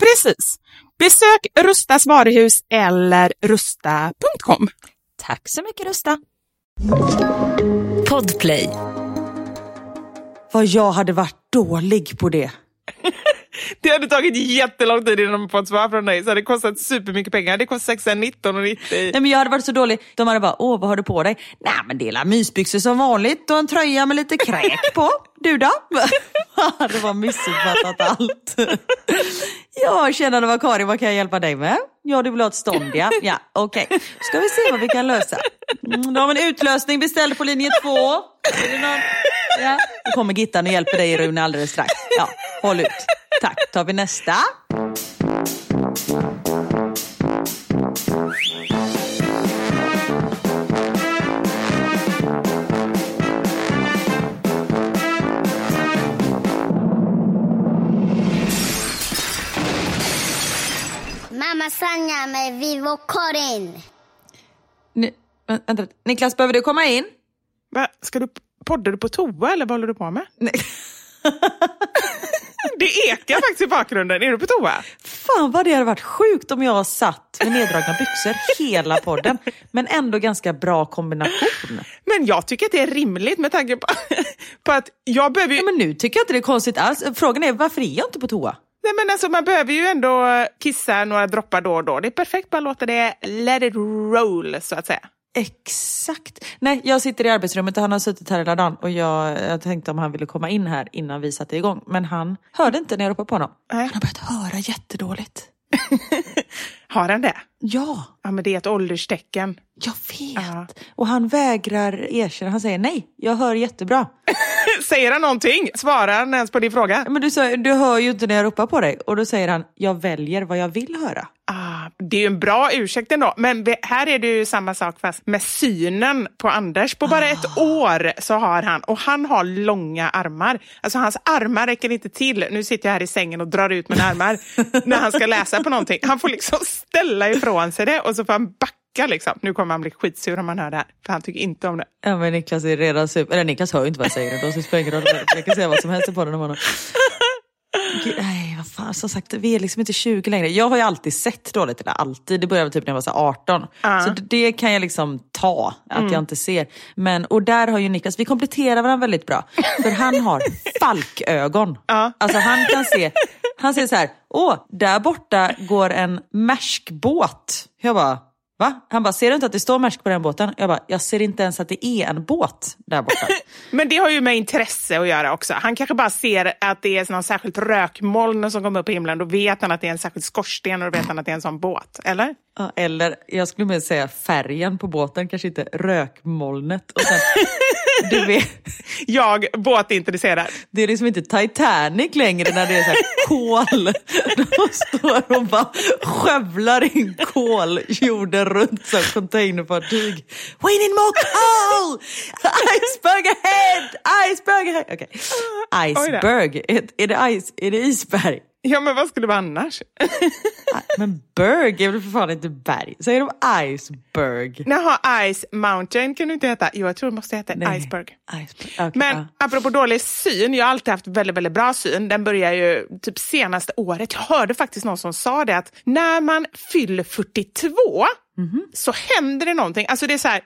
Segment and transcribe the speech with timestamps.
[0.00, 0.56] Precis.
[0.98, 4.68] Besök Rustas varuhus eller rusta.com.
[5.16, 6.18] Tack så mycket Rusta.
[8.08, 8.70] Podplay.
[10.52, 12.50] Vad jag hade varit dålig på det.
[13.80, 17.32] Det hade tagit jättelång tid innan man fått svar från dig, så det kostat supermycket
[17.32, 17.56] pengar.
[17.56, 18.76] Det kostar 619,90.
[18.90, 19.98] Nej men jag hade varit så dålig.
[20.14, 21.36] De hade bara, åh vad har du på dig?
[21.60, 25.10] Nej men det är mysbyxor som vanligt och en tröja med lite kräk på.
[25.40, 25.70] Du då?
[26.88, 28.54] det var missuppfattat allt.
[29.82, 30.10] ja,
[30.40, 31.78] det var Karin, vad kan jag hjälpa dig med?
[32.02, 33.10] Ja, du vill ha ett stånd ja.
[33.22, 33.86] Ja, okej.
[34.20, 35.36] Ska vi se vad vi kan lösa.
[35.86, 37.98] Mm, då har vi en utlösning beställd på linje två.
[39.60, 41.90] Ja, då kommer Gittan och hjälper dig Rune alldeles strax.
[42.18, 42.28] Ja,
[42.62, 42.86] håll ut.
[43.40, 44.34] Tack, tar vi nästa.
[63.34, 63.78] Karin.
[64.94, 65.10] Ni,
[65.48, 67.04] vä- vänta, Niklas, behöver du komma in?
[67.74, 68.28] Va, ska du,
[68.64, 70.26] poddar du på toa eller vad håller du på med?
[70.38, 70.52] Nej.
[72.78, 74.22] Det ekar faktiskt i bakgrunden.
[74.22, 74.72] Är du på toa?
[75.04, 79.38] Fan vad det hade varit sjukt om jag satt med neddragna byxor hela podden.
[79.70, 81.80] Men ändå ganska bra kombination.
[82.04, 83.86] Men jag tycker att det är rimligt med tanke på,
[84.64, 85.60] på att jag behöver ju...
[85.60, 87.04] Ja, men nu tycker jag inte det är konstigt alls.
[87.14, 88.56] Frågan är varför är jag inte på toa?
[88.82, 92.00] Nej, men alltså, man behöver ju ändå kissa några droppar då och då.
[92.00, 95.08] Det är perfekt bara låta det let it roll, så att säga.
[95.34, 96.44] Exakt.
[96.58, 99.60] Nej, jag sitter i arbetsrummet och han har suttit här hela dagen och jag, jag
[99.60, 101.82] tänkte om han ville komma in här innan vi satte igång.
[101.86, 103.50] Men han hörde inte när jag ropade på honom.
[103.72, 103.80] Nej.
[103.84, 105.49] Han har börjat höra jättedåligt.
[106.88, 107.36] Har han det?
[107.58, 109.60] Ja, Ja, men det är ett ålderstecken.
[109.74, 110.44] jag vet.
[110.48, 110.66] Ja.
[110.94, 112.50] Och han vägrar erkänna.
[112.50, 114.06] Han säger nej, jag hör jättebra.
[114.88, 115.68] Säger han någonting?
[115.74, 117.06] Svarar han ens på din fråga?
[117.08, 118.98] Men du, sa, du hör ju inte när jag ropar på dig.
[119.06, 121.28] Och då säger han, jag väljer vad jag vill höra.
[121.52, 123.34] Ah, det är ju en bra ursäkt ändå.
[123.36, 126.94] Men här är det ju samma sak fast med synen på Anders.
[126.94, 130.58] På bara ett år så har han, och han har långa armar.
[130.80, 132.46] Alltså hans armar räcker inte till.
[132.50, 134.38] Nu sitter jag här i sängen och drar ut mina armar
[134.88, 135.98] när han ska läsa på någonting.
[136.02, 139.38] Han får liksom ställa ifrån sig det och så får han backa liksom.
[139.42, 141.76] Nu kommer han bli skitsur om han hör det här, för han tycker inte om
[141.76, 141.84] det.
[142.04, 143.32] Ja men Niklas är redan super...
[143.34, 145.04] Eller Niklas hör ju inte vad jag säger ändå så det spelar ingen roll.
[145.36, 146.56] Jag kan säga vad som helst på den om honom.
[148.04, 150.48] Gud, nej vad fan, som sagt vi är liksom inte 20 längre.
[150.48, 152.40] Jag har ju alltid sett dåligt, eller alltid.
[152.40, 153.66] Det började typ när jag var så här 18.
[153.82, 154.00] Ja.
[154.00, 156.66] Så det, kan jag liksom ta, att jag inte ser.
[156.94, 159.44] Men, och där har ju Niklas, vi kompletterar varandra väldigt bra.
[159.82, 160.42] För han har
[160.80, 161.78] falkögon.
[161.86, 162.12] Ja.
[162.18, 163.10] Alltså han kan se,
[163.58, 167.66] han ser så här, åh, där borta går en Maersk-båt.
[167.82, 168.18] Jag bara,
[168.60, 168.80] va?
[168.88, 170.54] Han bara, ser du inte att det står Maersk på den båten?
[170.56, 173.26] Jag bara, jag ser inte ens att det är en båt där borta.
[173.70, 175.54] Men det har ju med intresse att göra också.
[175.54, 179.18] Han kanske bara ser att det är någon särskilt rökmoln som kommer upp på himlen.
[179.18, 181.30] Då vet han att det är en särskild skorsten och då vet han att det
[181.30, 182.00] är en sån båt.
[182.04, 182.34] Eller?
[182.58, 186.90] Ja, eller jag skulle mer säga färgen på båten, kanske inte rökmolnet.
[186.90, 187.18] Och sen
[188.10, 188.48] Du vet,
[189.06, 190.46] Jag, båtintresserad.
[190.70, 193.84] det är liksom inte Titanic längre när det är så här kol.
[194.36, 200.24] De står och bara skövlar in kol jorden runt som containerfartyg.
[200.60, 201.98] We need more coal!
[202.76, 203.88] Iceberg ahead!
[204.32, 205.06] Iceberg ahead!
[205.70, 206.02] Då.
[206.04, 208.40] Iceberg, är, är, det is, är det isberg?
[208.62, 209.82] Ja, men vad skulle det vara annars?
[210.98, 212.94] Men berg är väl för fan inte berg?
[213.00, 213.30] Säger de
[213.74, 214.64] iceberg?
[214.66, 216.70] Jaha, Ice Mountain kan du inte heta.
[216.72, 217.78] Jo, jag tror det måste heta Nej.
[217.78, 218.06] Iceberg.
[218.34, 218.88] Iceberg.
[218.88, 219.26] okej, Men ja.
[219.38, 222.08] apropå dålig syn, jag har alltid haft väldigt, väldigt bra syn.
[222.08, 224.12] Den börjar ju typ senaste året.
[224.12, 227.70] Jag hörde faktiskt någon som sa det att när man fyller 42
[228.36, 228.66] Mhm.
[228.72, 229.86] så händer det någonting.
[229.88, 230.40] Alltså det är så här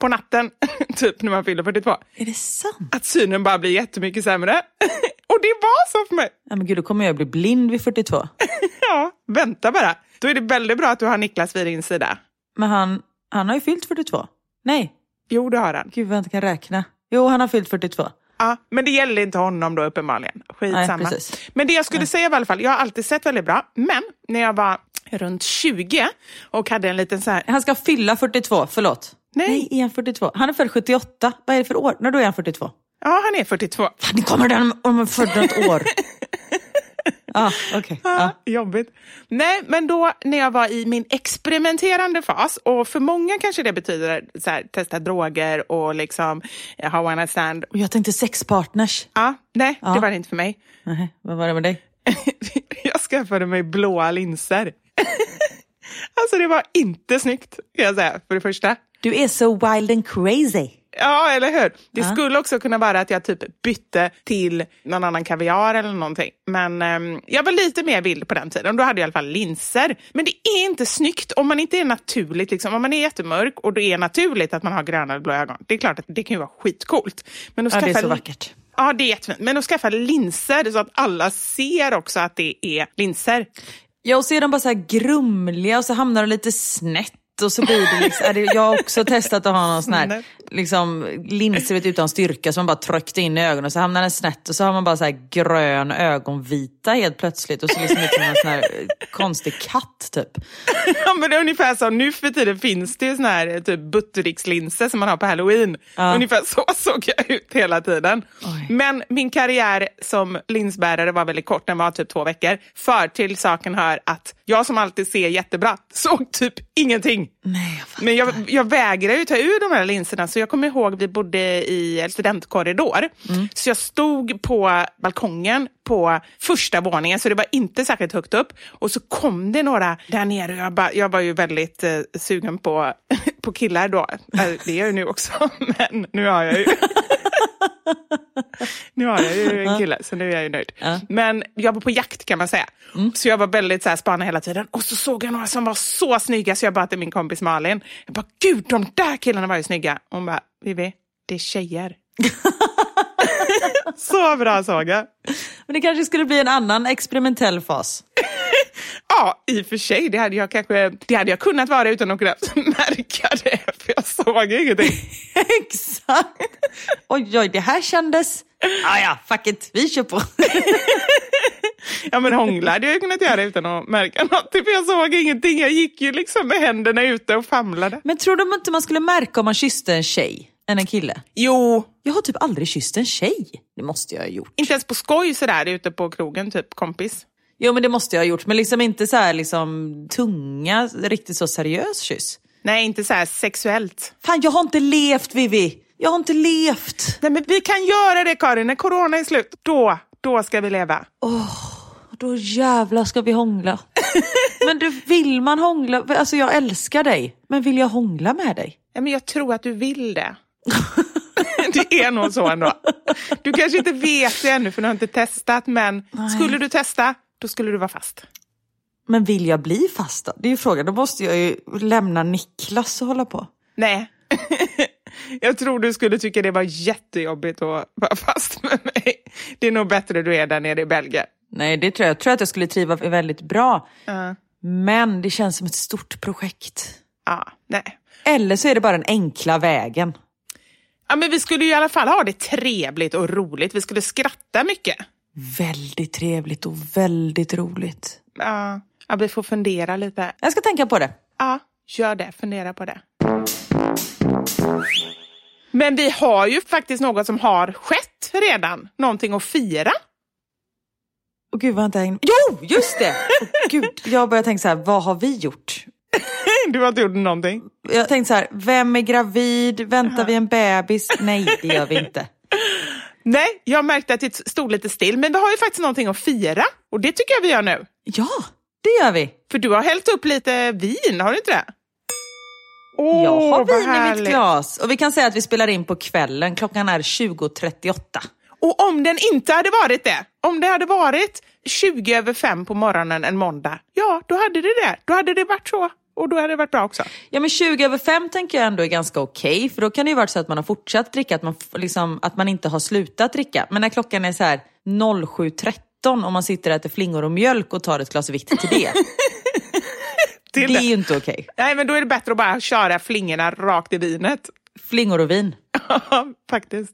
[0.00, 0.50] på natten,
[0.96, 2.94] typ när man fyller 42, Är det sant?
[2.94, 4.62] att synen bara blir jättemycket sämre.
[5.32, 6.28] Och det var så för mig.
[6.50, 8.16] Ja, men gud, då kommer jag bli blind vid 42.
[8.90, 9.94] Ja, vänta bara.
[10.18, 12.18] Då är det väldigt bra att du har Niklas vid din sida.
[12.58, 14.26] Men han, han har ju fyllt 42.
[14.64, 14.92] Nej,
[15.30, 15.90] Jo, det har han.
[15.94, 16.84] gud vad jag inte kan räkna.
[17.10, 18.08] Jo, han har fyllt 42.
[18.38, 20.42] Ja, men det gäller inte honom då uppenbarligen.
[20.48, 20.96] Skitsamma.
[20.96, 21.50] Nej, precis.
[21.54, 24.02] men det jag skulle säga i alla fall, jag har alltid sett väldigt bra, men
[24.28, 26.08] när jag var runt 20
[26.50, 29.16] och hade en liten så här, Han ska fylla 42, förlåt.
[29.34, 29.68] Nej.
[29.70, 30.30] är han 42?
[30.34, 31.32] Han är född 78.
[31.44, 31.96] Vad är det för år?
[32.00, 32.70] När då är han 42?
[33.04, 33.82] Ja han är 42.
[33.98, 35.82] Fan, det kommer den om han född något år.
[37.34, 38.00] ah, okej.
[38.04, 38.10] Ja,
[38.44, 38.52] Ja.
[38.52, 38.88] Jobbigt.
[39.28, 43.72] Nej, men då när jag var i min experimenterande fas, och för många kanske det
[43.72, 46.42] betyder så här, testa droger och liksom
[46.78, 47.64] eh, ha one night stand.
[47.72, 49.08] Jag tänkte sexpartners.
[49.14, 50.58] Ja, nej, det var det inte för mig.
[50.84, 51.82] Nej, vad var det med dig?
[52.84, 54.72] jag skaffade mig blåa linser.
[56.20, 58.76] alltså det var inte snyggt, kan jag säga, för det första.
[59.00, 60.70] Du är så wild and crazy.
[60.98, 61.72] Ja, eller hur?
[61.90, 66.30] Det skulle också kunna vara att jag typ bytte till någon annan kaviar eller någonting.
[66.46, 68.76] Men ehm, jag var lite mer vild på den tiden.
[68.76, 69.96] Då hade jag i alla fall linser.
[70.12, 72.50] Men det är inte snyggt om man inte är naturligt.
[72.50, 72.74] Liksom.
[72.74, 75.56] Om man är jättemörk och det är naturligt att man har gröna eller blå ögon.
[75.66, 77.28] Det är klart att det kan ju vara skitcoolt.
[77.54, 78.54] Men att Ja, det är så vackert.
[78.76, 79.38] Ja, det är jättefint.
[79.40, 83.46] Men att skaffa linser så att alla ser också att det är linser.
[84.02, 87.12] Ja, och så är de bara så här grumliga och så hamnar de lite snett
[87.42, 90.24] och så blir det liksom, jag har också testat att ha någon sån här.
[90.52, 94.10] Liksom, linser utan styrka som man bara tryckte in i ögonen och så hamnar den
[94.10, 97.98] snett och så har man bara så här grön ögonvita helt plötsligt och så liksom
[97.98, 100.28] ut som en sån här eh, konstig katt typ.
[101.04, 101.90] Ja, men det är ungefär så.
[101.90, 105.76] Nu för tiden finns det ju såna här typ Buttericks-linser som man har på halloween.
[105.96, 106.14] Ja.
[106.14, 108.22] Ungefär så såg jag ut hela tiden.
[108.42, 108.66] Oj.
[108.70, 112.58] Men min karriär som linsbärare var väldigt kort, den var typ två veckor.
[112.74, 117.28] För till saken hör att jag som alltid ser jättebra såg typ ingenting.
[117.44, 118.04] Nej, jag fattar.
[118.04, 121.08] Men jag, jag vägrar ju ta ur de här linserna så jag kommer ihåg vi
[121.08, 121.38] bodde
[121.70, 123.08] i en studentkorridor.
[123.54, 128.52] Så jag stod på balkongen på första våningen så det var inte särskilt högt upp.
[128.68, 131.98] Och så kom det några där nere och jag, bara, jag var ju väldigt eh,
[132.18, 132.92] sugen på,
[133.42, 134.06] på killar då.
[134.38, 135.32] Eh, Det är jag ju nu också,
[135.78, 136.64] men nu har jag ju
[138.94, 140.72] nu har jag ju en kille, så nu är jag ju nöjd.
[141.08, 142.66] Men jag var på jakt kan man säga.
[143.14, 144.66] Så jag var väldigt så här, spanade hela tiden.
[144.70, 147.42] Och så såg jag några som var så snygga så jag bara till min kompis
[147.42, 147.80] Malin.
[148.06, 149.98] Jag bara, gud de där killarna var ju snygga.
[150.10, 150.92] Hon bara, Vivi,
[151.26, 151.96] det är tjejer.
[153.96, 155.06] så bra såg jag.
[155.66, 158.04] Men det kanske skulle bli en annan experimentell fas.
[159.08, 162.10] Ja, i och för sig, det hade jag kanske det hade jag kunnat vara utan
[162.10, 163.58] att kunna märka det.
[164.32, 164.92] Såg ingenting.
[165.60, 166.56] Exakt.
[167.08, 168.44] Oj, oj, det här kändes...
[168.86, 170.20] Ah, ja, fuck it, vi kör på.
[172.12, 174.48] Ja men hångla hade jag kunnat göra utan att märka något.
[174.52, 175.58] För jag såg ingenting.
[175.58, 178.00] Jag gick ju liksom med händerna ute och famlade.
[178.04, 181.22] Men tror du inte man skulle märka om man kysste en tjej än en kille?
[181.34, 183.50] Jo, Jag har typ aldrig kysst en tjej.
[183.76, 184.52] Det måste jag ha gjort.
[184.56, 187.26] inte ens på skoj sådär ute på krogen, typ kompis.
[187.58, 191.36] Jo men det måste jag ha gjort, men liksom inte så här liksom tunga, riktigt
[191.36, 192.38] så seriös kyss.
[192.62, 194.14] Nej, inte så här sexuellt.
[194.24, 195.78] Fan jag har inte levt Vivi!
[195.96, 197.18] Jag har inte levt!
[197.20, 199.54] Nej, men vi kan göra det Karin, när corona är slut.
[199.62, 201.04] Då, då ska vi leva.
[202.18, 203.78] Då jävlar ska vi hångla.
[204.66, 206.04] men du, vill man hångla?
[206.08, 208.78] Alltså jag älskar dig, men vill jag hångla med dig?
[208.92, 210.36] Ja, men jag tror att du vill det.
[211.72, 212.72] det är nog så ändå.
[213.42, 216.02] Du kanske inte vet det ännu för du har inte testat, men
[216.36, 218.26] skulle du testa, då skulle du vara fast.
[219.12, 220.32] Men vill jag bli fast då?
[220.36, 223.46] Det är ju frågan, då måste jag ju lämna Niklas och hålla på.
[223.74, 224.10] Nej.
[225.40, 229.24] Jag tror du skulle tycka det var jättejobbigt att vara fast med mig.
[229.58, 231.26] Det är nog bättre du är där nere i Belgien.
[231.50, 232.10] Nej, det tror jag.
[232.10, 233.88] Jag tror att jag skulle triva väldigt bra.
[234.04, 234.34] Ja.
[234.60, 236.98] Men det känns som ett stort projekt.
[237.26, 237.98] Ja, nej.
[238.24, 240.12] Eller så är det bara den enkla vägen.
[241.08, 243.74] Ja, men vi skulle ju i alla fall ha det trevligt och roligt.
[243.74, 244.96] Vi skulle skratta mycket.
[245.58, 248.20] Väldigt trevligt och väldigt roligt.
[248.38, 248.80] Ja,
[249.12, 250.32] ja vi får fundera lite.
[250.40, 251.10] Jag ska tänka på det.
[251.38, 252.32] Ja, gör det.
[252.40, 253.00] Fundera på det.
[255.70, 258.88] Men vi har ju faktiskt något som har skett redan.
[258.98, 259.92] Någonting att fira.
[261.52, 263.10] Och gud vad jag inte Jo, just det!
[263.10, 265.84] Oh, gud, jag börjar tänka så här, vad har vi gjort?
[266.68, 267.62] Du har inte gjort någonting.
[267.92, 269.80] Jag tänkte så här, vem är gravid?
[269.80, 271.08] Väntar vi en bebis?
[271.20, 272.28] Nej, det gör vi inte.
[273.24, 276.18] Nej, jag märkte att det stod lite still, men vi har ju faktiskt någonting att
[276.18, 276.64] fira.
[276.92, 277.86] Och det tycker jag vi gör nu.
[278.04, 278.28] Ja,
[278.82, 279.30] det gör vi.
[279.50, 281.64] För du har hällt upp lite vin, har du inte det?
[282.98, 284.78] Åh, jag har vin i mitt glas.
[284.78, 286.54] Och vi kan säga att vi spelar in på kvällen.
[286.54, 287.94] Klockan är 20.38.
[288.60, 292.74] Och om den inte hade varit det, om det hade varit 20 över fem på
[292.74, 294.96] morgonen en måndag, ja, då hade det det.
[295.04, 295.90] Då hade det varit så.
[296.14, 297.02] Och då hade det varit bra också.
[297.30, 299.68] Ja men 20 över 5 tänker jag ändå är ganska okej.
[299.68, 302.18] för då kan det ju vara så att man har fortsatt dricka, att man, liksom,
[302.22, 303.66] att man inte har slutat dricka.
[303.70, 304.60] Men när klockan är så här
[306.04, 308.68] 07.13 och man sitter och äter flingor och mjölk och tar ett glas vitt till
[308.70, 308.92] det.
[310.52, 310.86] Till det är det.
[310.86, 311.46] ju inte okej.
[311.56, 314.50] Nej, men då är det bättre att bara köra flingorna rakt i vinet.
[314.88, 315.54] Flingor och vin.
[316.50, 316.92] Faktiskt.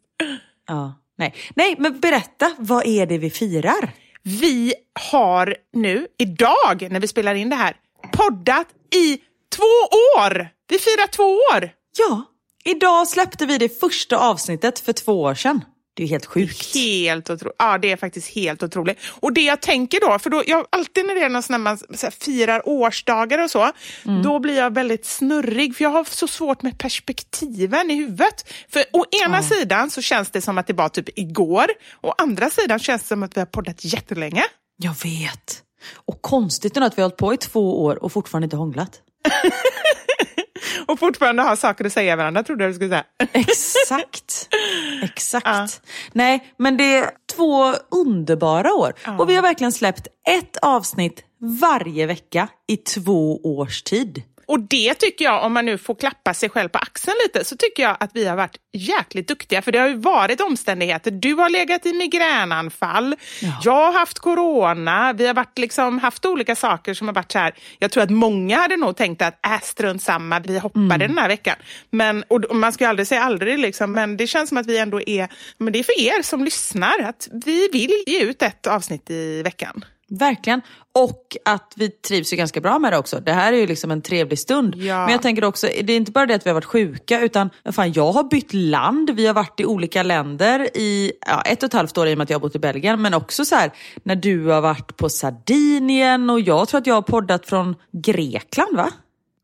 [0.69, 0.95] Ja.
[1.19, 1.35] Nej.
[1.55, 3.93] Nej, men berätta, vad är det vi firar?
[4.23, 4.75] Vi
[5.11, 7.77] har nu, idag, när vi spelar in det här,
[8.13, 9.17] poddat i
[9.57, 10.49] två år!
[10.69, 11.71] Vi firar två år!
[11.99, 12.25] Ja,
[12.65, 15.65] idag släppte vi det första avsnittet för två år sedan.
[15.99, 16.75] Det är ju helt sjukt.
[16.75, 17.57] Helt otroligt.
[17.59, 18.99] Ja, det är faktiskt helt otroligt.
[19.21, 21.59] Och det jag tänker då, för då, jag, alltid när det är någon sån när
[21.59, 23.73] man här, firar årsdagar och så,
[24.25, 28.53] då blir jag väldigt snurrig, för jag har så svårt med perspektiven i huvudet.
[28.69, 31.67] För å ena sidan så känns det som att det var typ igår,
[32.03, 34.45] å andra sidan känns det som att vi har poddat jättelänge.
[34.77, 35.63] Jag vet.
[35.95, 39.01] Och konstigt ändå att vi har hållit på i två år och fortfarande inte hånglat.
[40.87, 43.05] Och fortfarande har saker att säga varandra, trodde jag du skulle säga.
[43.33, 44.49] Exakt.
[45.03, 45.83] Exakt.
[46.13, 48.93] Nej, men det är två underbara år.
[49.19, 51.25] Och vi har verkligen släppt ett avsnitt
[51.61, 54.23] varje vecka i två års tid.
[54.49, 57.57] Och det tycker jag, om man nu får klappa sig själv på axeln lite, så
[57.57, 59.63] tycker jag att vi har varit jäkligt duktiga.
[59.63, 61.11] För det har ju varit omständigheter.
[61.11, 63.17] Du har legat i migränanfall,
[63.63, 67.39] jag har haft corona, vi har varit liksom, haft olika saker som har varit så
[67.39, 67.55] här.
[67.79, 71.29] Jag tror att många hade nog tänkt att äh, strunt samma, vi hoppade den här
[71.29, 71.57] veckan.
[71.91, 74.79] Men, och man ska ju aldrig säga aldrig, liksom, men det känns som att vi
[74.79, 78.67] ändå är, men det är för er som lyssnar, att vi vill ge ut ett
[78.67, 79.85] avsnitt i veckan.
[80.11, 80.63] Verkligen.
[80.95, 83.21] Och att vi trivs ju ganska bra med det också.
[83.21, 84.75] Det här är ju liksom en trevlig stund.
[84.77, 85.05] Ja.
[85.05, 87.51] Men jag tänker också, det är inte bara det att vi har varit sjuka utan
[87.73, 89.11] fan, jag har bytt land.
[89.11, 92.19] Vi har varit i olika länder i ja, ett och ett halvt år i och
[92.19, 93.03] med att jag har bott i Belgien.
[93.03, 96.95] Men också så här när du har varit på Sardinien och jag tror att jag
[96.95, 98.91] har poddat från Grekland va?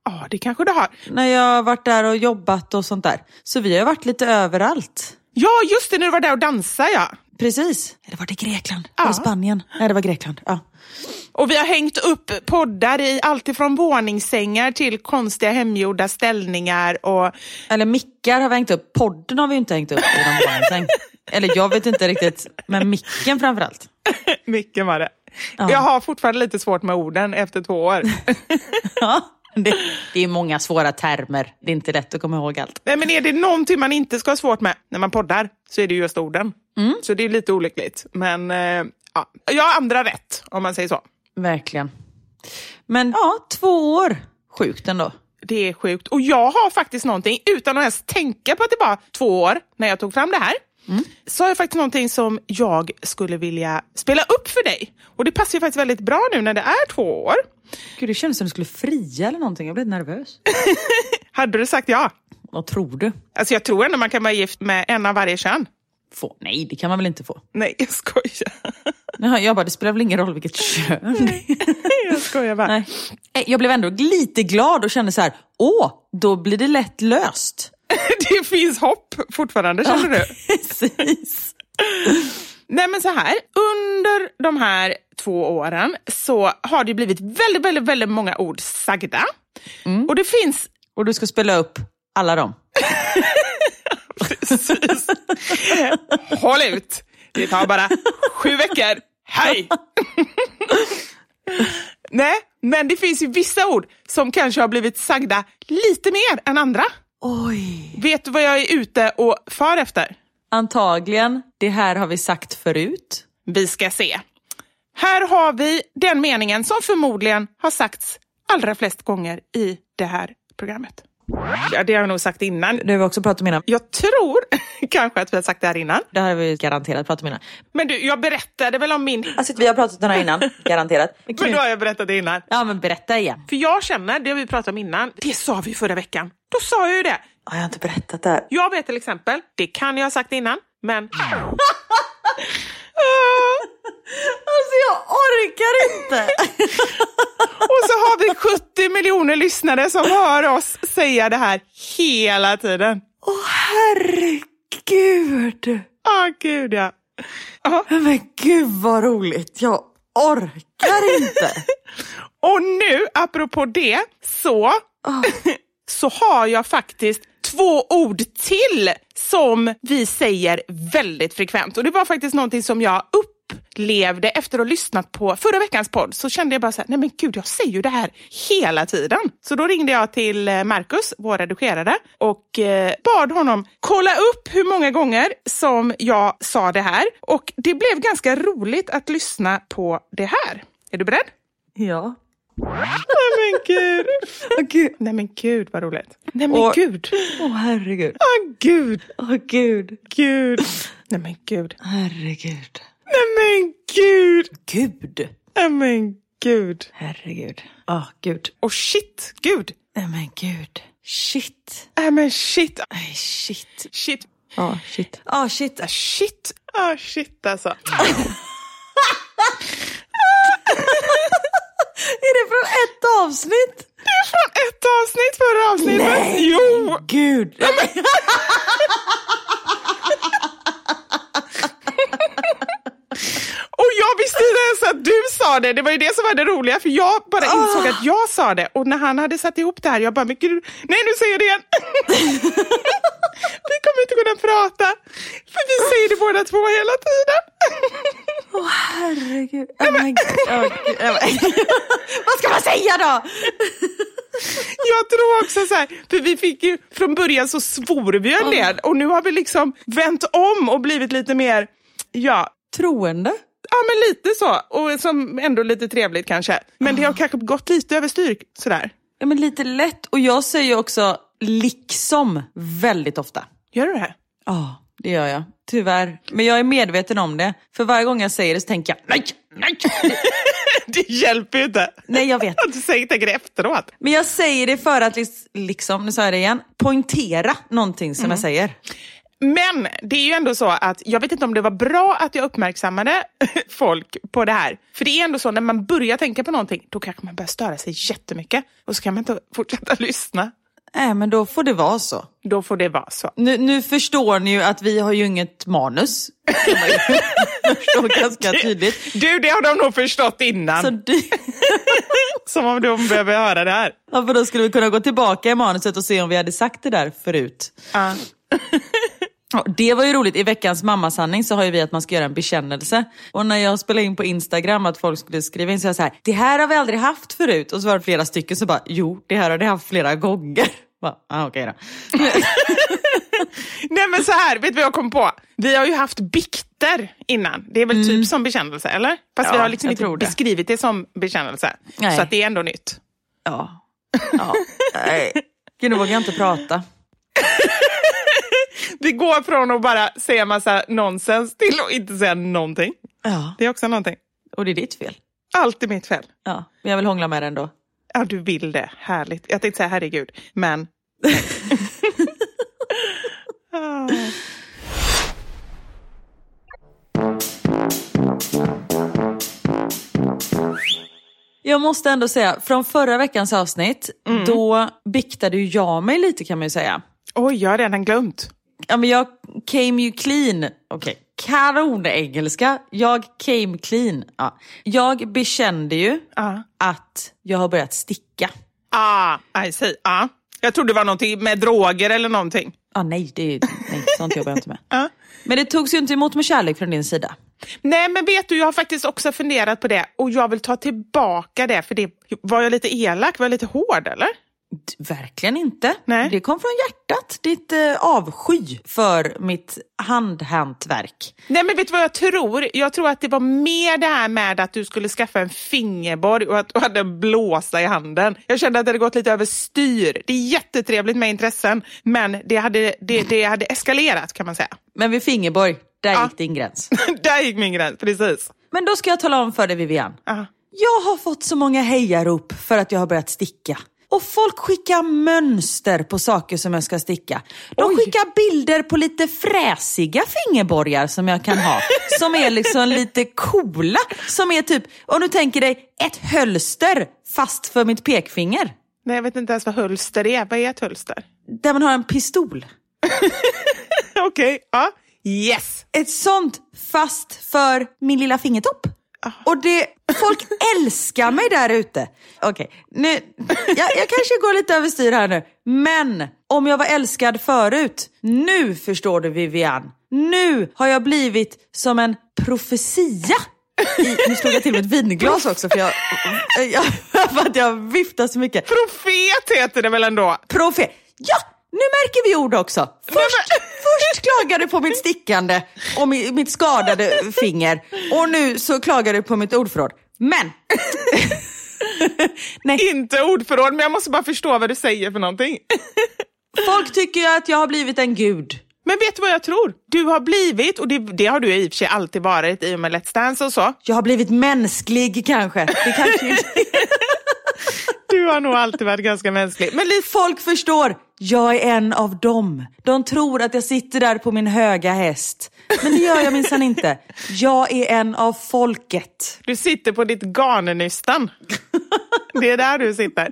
[0.04, 0.88] Ja, det kanske du har.
[1.10, 3.22] När jag har varit där och jobbat och sånt där.
[3.42, 5.16] Så vi har varit lite överallt.
[5.34, 7.10] Ja, just det, när du var där och dansade, ja.
[7.38, 7.96] Precis.
[8.06, 8.88] Eller var det Grekland?
[8.96, 9.04] Ja.
[9.04, 9.62] Var det Spanien?
[9.78, 10.40] Nej, det var Grekland.
[10.46, 10.58] Ja.
[11.32, 17.06] Och vi har hängt upp poddar i allt ifrån våningssängar till konstiga hemgjorda ställningar.
[17.06, 17.32] Och...
[17.68, 18.92] Eller mickar har vi hängt upp.
[18.92, 20.86] Podden har vi inte hängt upp i någon barnsäng.
[21.32, 23.88] Eller jag vet inte riktigt, men micken framförallt.
[24.46, 25.08] Mycket var det.
[25.58, 25.70] Ja.
[25.70, 28.02] Jag har fortfarande lite svårt med orden efter två år.
[29.00, 29.20] Ja,
[29.54, 29.74] det,
[30.14, 31.52] det är många svåra termer.
[31.60, 32.80] Det är inte lätt att komma ihåg allt.
[32.84, 35.80] Nej, men är det någonting man inte ska ha svårt med när man poddar så
[35.80, 36.52] är det just orden.
[37.02, 38.06] Så det är lite olyckligt.
[38.12, 38.84] Men eh,
[39.14, 41.00] ja, jag har andra rätt om man säger så.
[41.36, 41.90] Verkligen.
[42.86, 44.16] Men ja, två år.
[44.58, 45.12] Sjukt ändå.
[45.42, 46.08] Det är sjukt.
[46.08, 49.60] Och jag har faktiskt någonting, utan att ens tänka på att det var två år
[49.76, 50.54] när jag tog fram det här,
[51.26, 54.92] så har jag faktiskt någonting som jag skulle vilja spela upp för dig.
[55.16, 57.34] Och det passar ju faktiskt väldigt bra nu när det är två år.
[57.98, 59.66] Gud, det kändes som du skulle fria eller någonting.
[59.66, 60.38] Jag blev nervös.
[61.32, 62.10] Hade du sagt ja?
[62.52, 63.12] Vad tror du?
[63.38, 65.66] Alltså jag tror ändå man kan vara gift med en av varje kön.
[66.16, 66.36] Få?
[66.40, 67.40] Nej, det kan man väl inte få?
[67.54, 68.52] Nej, jag skojar.
[69.18, 71.44] Jaha, Jag bara, det spelar väl ingen roll vilket kön är.
[72.10, 72.66] Jag skojar bara.
[72.68, 72.84] Nej.
[73.32, 77.00] Eh, Jag blev ändå lite glad och kände så här, åh, då blir det lätt
[77.00, 77.70] löst.
[78.30, 80.18] Det finns hopp fortfarande, känner du?
[80.68, 81.54] Precis.
[82.68, 87.84] Nej men så här, under de här två åren så har det blivit väldigt, väldigt,
[87.84, 89.24] väldigt många ord sagda.
[90.08, 91.78] Och det finns Och du ska spela upp
[92.14, 92.54] alla dem.
[94.28, 95.10] precis...
[96.30, 97.04] Håll ut!
[97.32, 97.88] Det tar bara
[98.32, 99.00] sju veckor.
[99.24, 99.68] Hej!
[102.10, 106.58] Nej, men det finns ju vissa ord som kanske har blivit sagda lite mer än
[106.58, 106.84] andra.
[107.20, 107.94] Oj.
[108.02, 110.16] Vet du vad jag är ute och far efter?
[110.50, 113.24] Antagligen, det här har vi sagt förut.
[113.46, 114.20] Vi ska se.
[114.96, 118.18] Här har vi den meningen som förmodligen har sagts
[118.52, 121.02] allra flest gånger i det här programmet.
[121.72, 122.76] Ja, det har jag nog sagt innan.
[122.84, 123.62] Det har vi också pratat om innan.
[123.66, 124.36] Jag tror
[124.90, 126.00] kanske att vi har sagt det här innan.
[126.10, 127.40] Det här har vi garanterat pratat om innan.
[127.72, 129.24] Men du, jag berättade väl om min...
[129.36, 131.18] Alltså vi har pratat om den här innan, garanterat.
[131.26, 132.42] Men då har jag berättat det innan.
[132.48, 133.40] Ja men berätta igen.
[133.48, 136.30] För jag känner, det har vi pratat om innan, det sa vi förra veckan.
[136.52, 137.20] Då sa jag ju det.
[137.44, 138.46] Har jag inte berättat det här?
[138.50, 141.08] Jag vet till exempel, det kan jag ha sagt innan, men...
[144.54, 146.20] Alltså jag orkar inte!
[147.58, 151.60] Och så har vi 70 miljoner lyssnare som hör oss säga det här
[151.96, 153.00] hela tiden.
[153.26, 154.20] Åh herregud!
[156.08, 156.92] Åh gud ja.
[157.62, 157.84] Ja.
[157.88, 161.52] Men gud vad roligt, jag orkar inte!
[162.42, 164.72] Och nu, apropå det, så,
[165.90, 167.20] så har jag faktiskt
[167.56, 170.62] två ord till som vi säger
[170.92, 171.76] väldigt frekvent.
[171.76, 175.88] Och det var faktiskt någonting som jag upplevde efter att ha lyssnat på förra veckans
[175.88, 176.14] podd.
[176.14, 178.10] Så kände jag bara så här, nej men gud, jag säger ju det här
[178.48, 179.18] hela tiden.
[179.40, 184.54] Så då ringde jag till eh, Marcus, vår redigerare, och eh, bad honom kolla upp
[184.54, 187.04] hur många gånger som jag sa det här.
[187.20, 190.64] Och det blev ganska roligt att lyssna på det här.
[190.90, 191.26] Är du beredd?
[191.74, 192.14] Ja.
[192.56, 192.88] Nej
[193.38, 194.06] men gud.
[194.58, 194.92] Åh gud.
[194.98, 196.18] Nej men gud vad roligt.
[196.32, 197.08] Nej men Och- gud.
[197.40, 198.16] Åh herregud.
[198.20, 199.02] Åh gud.
[199.18, 199.96] Åh gud.
[200.08, 200.60] Gud.
[201.10, 201.74] Nej men gud.
[201.80, 202.80] Herregud.
[203.06, 204.48] Nej men gud.
[204.66, 205.28] Gud.
[205.56, 206.86] Nej men gud.
[206.92, 207.62] Herregud.
[207.86, 208.48] Åh gud.
[208.60, 209.72] Och shit, gud.
[209.96, 210.82] Nej men gud.
[211.06, 211.88] Shit.
[211.96, 212.80] Nej men shit.
[212.92, 213.86] Nej shit.
[213.92, 214.26] Shit.
[214.56, 215.20] Ja shit.
[215.24, 215.80] Ja shit.
[215.80, 216.52] Ah, Shit.
[216.72, 217.68] Ah shit alltså.
[222.26, 223.76] Är det från ett avsnitt?
[224.04, 226.34] Det är från ett avsnitt förra avsnittet.
[226.38, 226.98] Jo.
[227.06, 227.54] Gud.
[233.70, 235.72] Och jag visste inte ens att du sa det.
[235.72, 236.80] Det var ju det som var det roliga.
[236.80, 238.68] För jag bara insåg att jag sa det.
[238.72, 241.32] Och när han hade satt ihop det här, jag bara, men gud, nej nu säger
[241.32, 241.62] jag det igen.
[243.70, 244.86] vi kommer inte kunna prata.
[245.52, 247.40] För vi säger det båda två hela tiden.
[248.54, 249.68] Åh herregud.
[249.78, 250.36] Oh my God.
[250.48, 250.96] Åh, gud.
[251.00, 251.54] Oh my God.
[252.26, 253.28] Vad ska man säga då?
[254.94, 258.50] Jag tror också så här, för vi fick ju, från början så svor vi en
[258.50, 258.78] del.
[258.82, 261.66] Och nu har vi liksom vänt om och blivit lite mer,
[262.12, 263.30] ja, Troende.
[263.70, 264.78] Ja, men lite så.
[264.78, 266.60] Och som ändå lite trevligt kanske.
[266.78, 268.90] Men det har kanske gått lite överstyr sådär.
[269.18, 270.06] Ja men lite lätt.
[270.06, 273.44] Och jag säger också liksom väldigt ofta.
[273.72, 274.14] Gör du det?
[274.46, 275.42] Ja, det gör jag.
[275.70, 276.18] Tyvärr.
[276.32, 277.54] Men jag är medveten om det.
[277.76, 279.24] För varje gång jag säger det så tänker jag nej,
[279.56, 279.76] nej.
[280.86, 281.90] Det hjälper ju inte.
[282.06, 282.56] Nej, jag vet.
[282.72, 283.90] Du säger, tänker det efteråt.
[283.98, 285.16] Men jag säger det för att
[285.54, 288.70] liksom, nu sa jag det igen, poängtera någonting som jag säger.
[289.40, 292.34] Men det är ju ändå så att jag vet inte om det var bra att
[292.34, 293.24] jag uppmärksammade
[293.68, 294.78] folk på det här.
[294.94, 297.48] För det är ändå så när man börjar tänka på någonting, då kanske man börjar
[297.48, 298.64] störa sig jättemycket.
[298.84, 300.50] Och så kan man inte fortsätta lyssna.
[300.94, 302.24] Nej, men då får det vara så.
[302.44, 303.30] Då får det vara så.
[303.36, 306.28] Nu, nu förstår ni ju att vi har ju inget manus.
[306.66, 306.98] Kan man ju
[307.74, 309.12] förstå ganska tydligt.
[309.14, 310.82] Du, det har de nog förstått innan.
[310.82, 311.22] Så du,
[312.46, 313.92] Som om de behöver höra det här.
[314.12, 316.52] ja, för då skulle vi kunna gå tillbaka i manuset och se om vi hade
[316.52, 317.72] sagt det där förut.
[319.52, 320.36] Ja, det var ju roligt.
[320.36, 323.04] I veckans mammasanning så har ju vi att man ska göra en bekännelse.
[323.32, 326.02] Och när jag spelade in på Instagram att folk skulle skriva in så jag så
[326.02, 327.72] här, det här har vi aldrig haft förut.
[327.72, 330.14] Och så var det flera stycken som bara, jo det här har ni haft flera
[330.14, 330.68] gånger.
[331.04, 331.72] Bara, Ah, Okej då.
[333.90, 335.30] Nej men så här, vet du vad jag kom på?
[335.56, 337.66] Vi har ju haft bikter innan.
[337.70, 339.16] Det är väl typ som bekännelse, eller?
[339.36, 340.16] Fast Ja, vi har liksom inte det.
[340.16, 341.76] beskrivit det som bekännelse.
[341.98, 342.16] Nej.
[342.16, 343.00] Så att det är ändå nytt.
[343.44, 343.86] Ja.
[344.32, 344.54] ja.
[345.06, 345.32] Nej.
[345.80, 346.82] Gud, nu vågar jag inte prata.
[349.00, 352.92] Vi går från att bara säga massa nonsens till att inte säga någonting.
[353.24, 353.54] Ja.
[353.58, 354.16] Det är också någonting.
[354.56, 355.14] Och det är ditt fel.
[355.56, 356.24] Alltid mitt fel.
[356.44, 356.64] Ja.
[356.82, 357.68] Men jag vill hångla med den då.
[358.14, 358.90] Ja, du vill det.
[358.98, 359.46] Härligt.
[359.48, 360.86] Jag tänkte säga herregud, men...
[363.72, 364.08] Ah.
[371.62, 374.10] Jag måste ändå säga, från förra veckans avsnitt,
[374.46, 377.02] då biktade ju jag mig lite kan man ju säga.
[377.34, 378.50] Oj, jag har redan glömt.
[378.88, 379.26] Ja men jag
[379.70, 380.70] came you clean.
[380.90, 382.78] Okej, kanonengelska.
[382.90, 384.24] Jag came clean.
[384.36, 384.58] Ja.
[384.84, 386.62] Jag bekände ju Ja.
[386.78, 388.50] att jag har börjat sticka.
[388.90, 389.94] Ah, I see.
[390.04, 390.28] Ah.
[390.64, 392.72] Jag trodde det var någonting med droger eller någonting.
[392.94, 394.78] Ah, nej, det är, nej, sånt jobbar jag inte med.
[395.44, 397.34] Men det togs ju inte emot med kärlek från din sida.
[397.82, 400.76] Nej, men vet du, jag har faktiskt också funderat på det och jag vill ta
[400.76, 401.82] tillbaka det.
[401.82, 402.10] För det
[402.42, 403.38] Var jag lite elak?
[403.38, 404.28] Var jag lite hård eller?
[404.98, 405.94] Verkligen inte.
[406.04, 406.28] Nej.
[406.30, 407.38] Det kom från hjärtat.
[407.42, 411.34] Ditt eh, avsky för mitt handhantverk.
[411.48, 412.66] Nej, men vet du vad jag tror?
[412.74, 416.46] Jag tror att det var mer det här med att du skulle skaffa en fingerborg
[416.46, 418.34] och att du hade en blåsa i handen.
[418.46, 420.22] Jag kände att det hade gått lite överstyr.
[420.26, 424.68] Det är jättetrevligt med intressen, men det hade, det, det hade eskalerat kan man säga.
[424.94, 426.24] Men vid Fingerborg, där Ja.
[426.24, 426.90] gick din gräns.
[427.22, 428.50] Där gick min gräns, precis.
[428.72, 430.12] Men då ska jag tala om för dig Vivian.
[430.24, 430.46] Ja.
[430.76, 433.78] Jag har fått så många hejarop för att jag har börjat sticka.
[434.14, 437.42] Och folk skickar mönster på saker som jag ska sticka.
[437.76, 437.96] De Oj.
[437.96, 441.80] skickar bilder på lite fräsiga fingerborgar som jag kan ha.
[442.18, 443.98] som är liksom lite coola.
[444.28, 448.72] Som är typ, om du tänker dig ett hölster fast för mitt pekfinger.
[449.04, 450.46] Nej, jag vet inte ens vad hölster är.
[450.50, 451.24] Vad är ett hölster?
[451.62, 452.66] Där man har en pistol.
[454.26, 454.90] Okej, ja.
[455.24, 455.84] Yes!
[455.92, 456.60] Ett sånt
[456.92, 458.86] fast för min lilla fingertopp.
[459.44, 462.08] Och det, folk älskar mig där ute.
[462.42, 463.08] Okej, nu,
[463.66, 465.42] jag, jag kanske går lite överstyr här nu.
[465.64, 469.90] Men om jag var älskad förut, nu förstår du Vivian.
[470.10, 473.36] Nu har jag blivit som en profetia.
[473.98, 475.92] I, nu slog jag till med ett vinglas också för, jag,
[476.72, 476.84] jag,
[477.30, 478.66] för att jag viftar så mycket.
[478.66, 480.36] Profet heter det väl ändå?
[480.48, 480.90] Profet.
[481.18, 481.36] Ja,
[481.74, 482.88] nu märker vi ord också.
[483.06, 483.48] Först,
[483.86, 485.62] först klagade du på mitt stickande
[485.96, 487.82] och mi- mitt skadade finger
[488.12, 489.90] och nu så klagar du på mitt ordförråd.
[490.18, 490.50] Men...
[492.64, 495.58] Nej, Inte ordförråd, men jag måste bara förstå vad du säger för någonting.
[496.66, 498.58] folk tycker ju att jag har blivit en gud.
[498.86, 499.72] Men vet du vad jag tror?
[499.86, 502.74] Du har blivit, och det, det har du i och för sig alltid varit i
[502.74, 503.72] och med Let's Dance och så.
[503.82, 505.64] Jag har blivit mänsklig kanske.
[505.64, 506.44] Det kanske inte...
[508.14, 509.70] Du har nog alltid varit ganska mänsklig.
[509.74, 512.66] Men Liv, Folk förstår, jag är en av dem.
[512.84, 515.50] De tror att jag sitter där på min höga häst.
[515.82, 516.98] Men det gör jag minsann inte.
[517.30, 519.40] Jag är en av folket.
[519.44, 521.30] Du sitter på ditt garnnystan.
[522.40, 523.22] Det är där du sitter.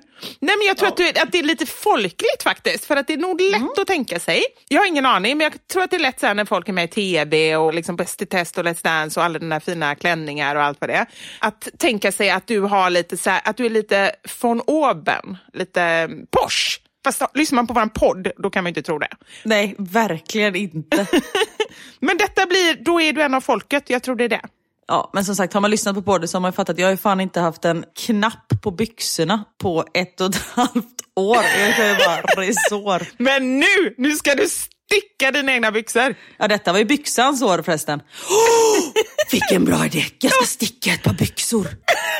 [0.41, 2.85] Nej, men jag tror att, du, att det är lite folkligt faktiskt.
[2.85, 4.43] För att det är nog lätt att tänka sig.
[4.69, 6.69] Jag har ingen aning, men jag tror att det är lätt så här när folk
[6.69, 9.49] är med i tv och liksom Bäst i test och Let's Dance och alla de
[9.49, 11.07] där fina klänningar och allt vad det är.
[11.39, 15.37] Att tänka sig att du har lite så här, att du är lite von oben,
[15.53, 16.81] lite Porsche.
[17.05, 19.09] Fast lyssnar man på vår podd, då kan man inte tro det.
[19.45, 21.07] Nej, verkligen inte.
[22.01, 24.43] Men detta blir, då är du en av folket, jag tror det är det.
[24.89, 26.89] Ja, men som sagt, har man lyssnat på podden så har man fattat att jag
[26.89, 31.37] har fan inte haft en knapp på byxorna på ett och ett halvt år.
[31.59, 33.07] Jag ju bara resår.
[33.23, 36.15] Men nu, nu ska du sticka dina egna byxor.
[36.39, 38.01] Ja, detta var ju byxans år förresten.
[38.29, 38.93] Oh,
[39.33, 40.05] vilken bra idé!
[40.21, 41.69] Jag ska sticka ett par byxor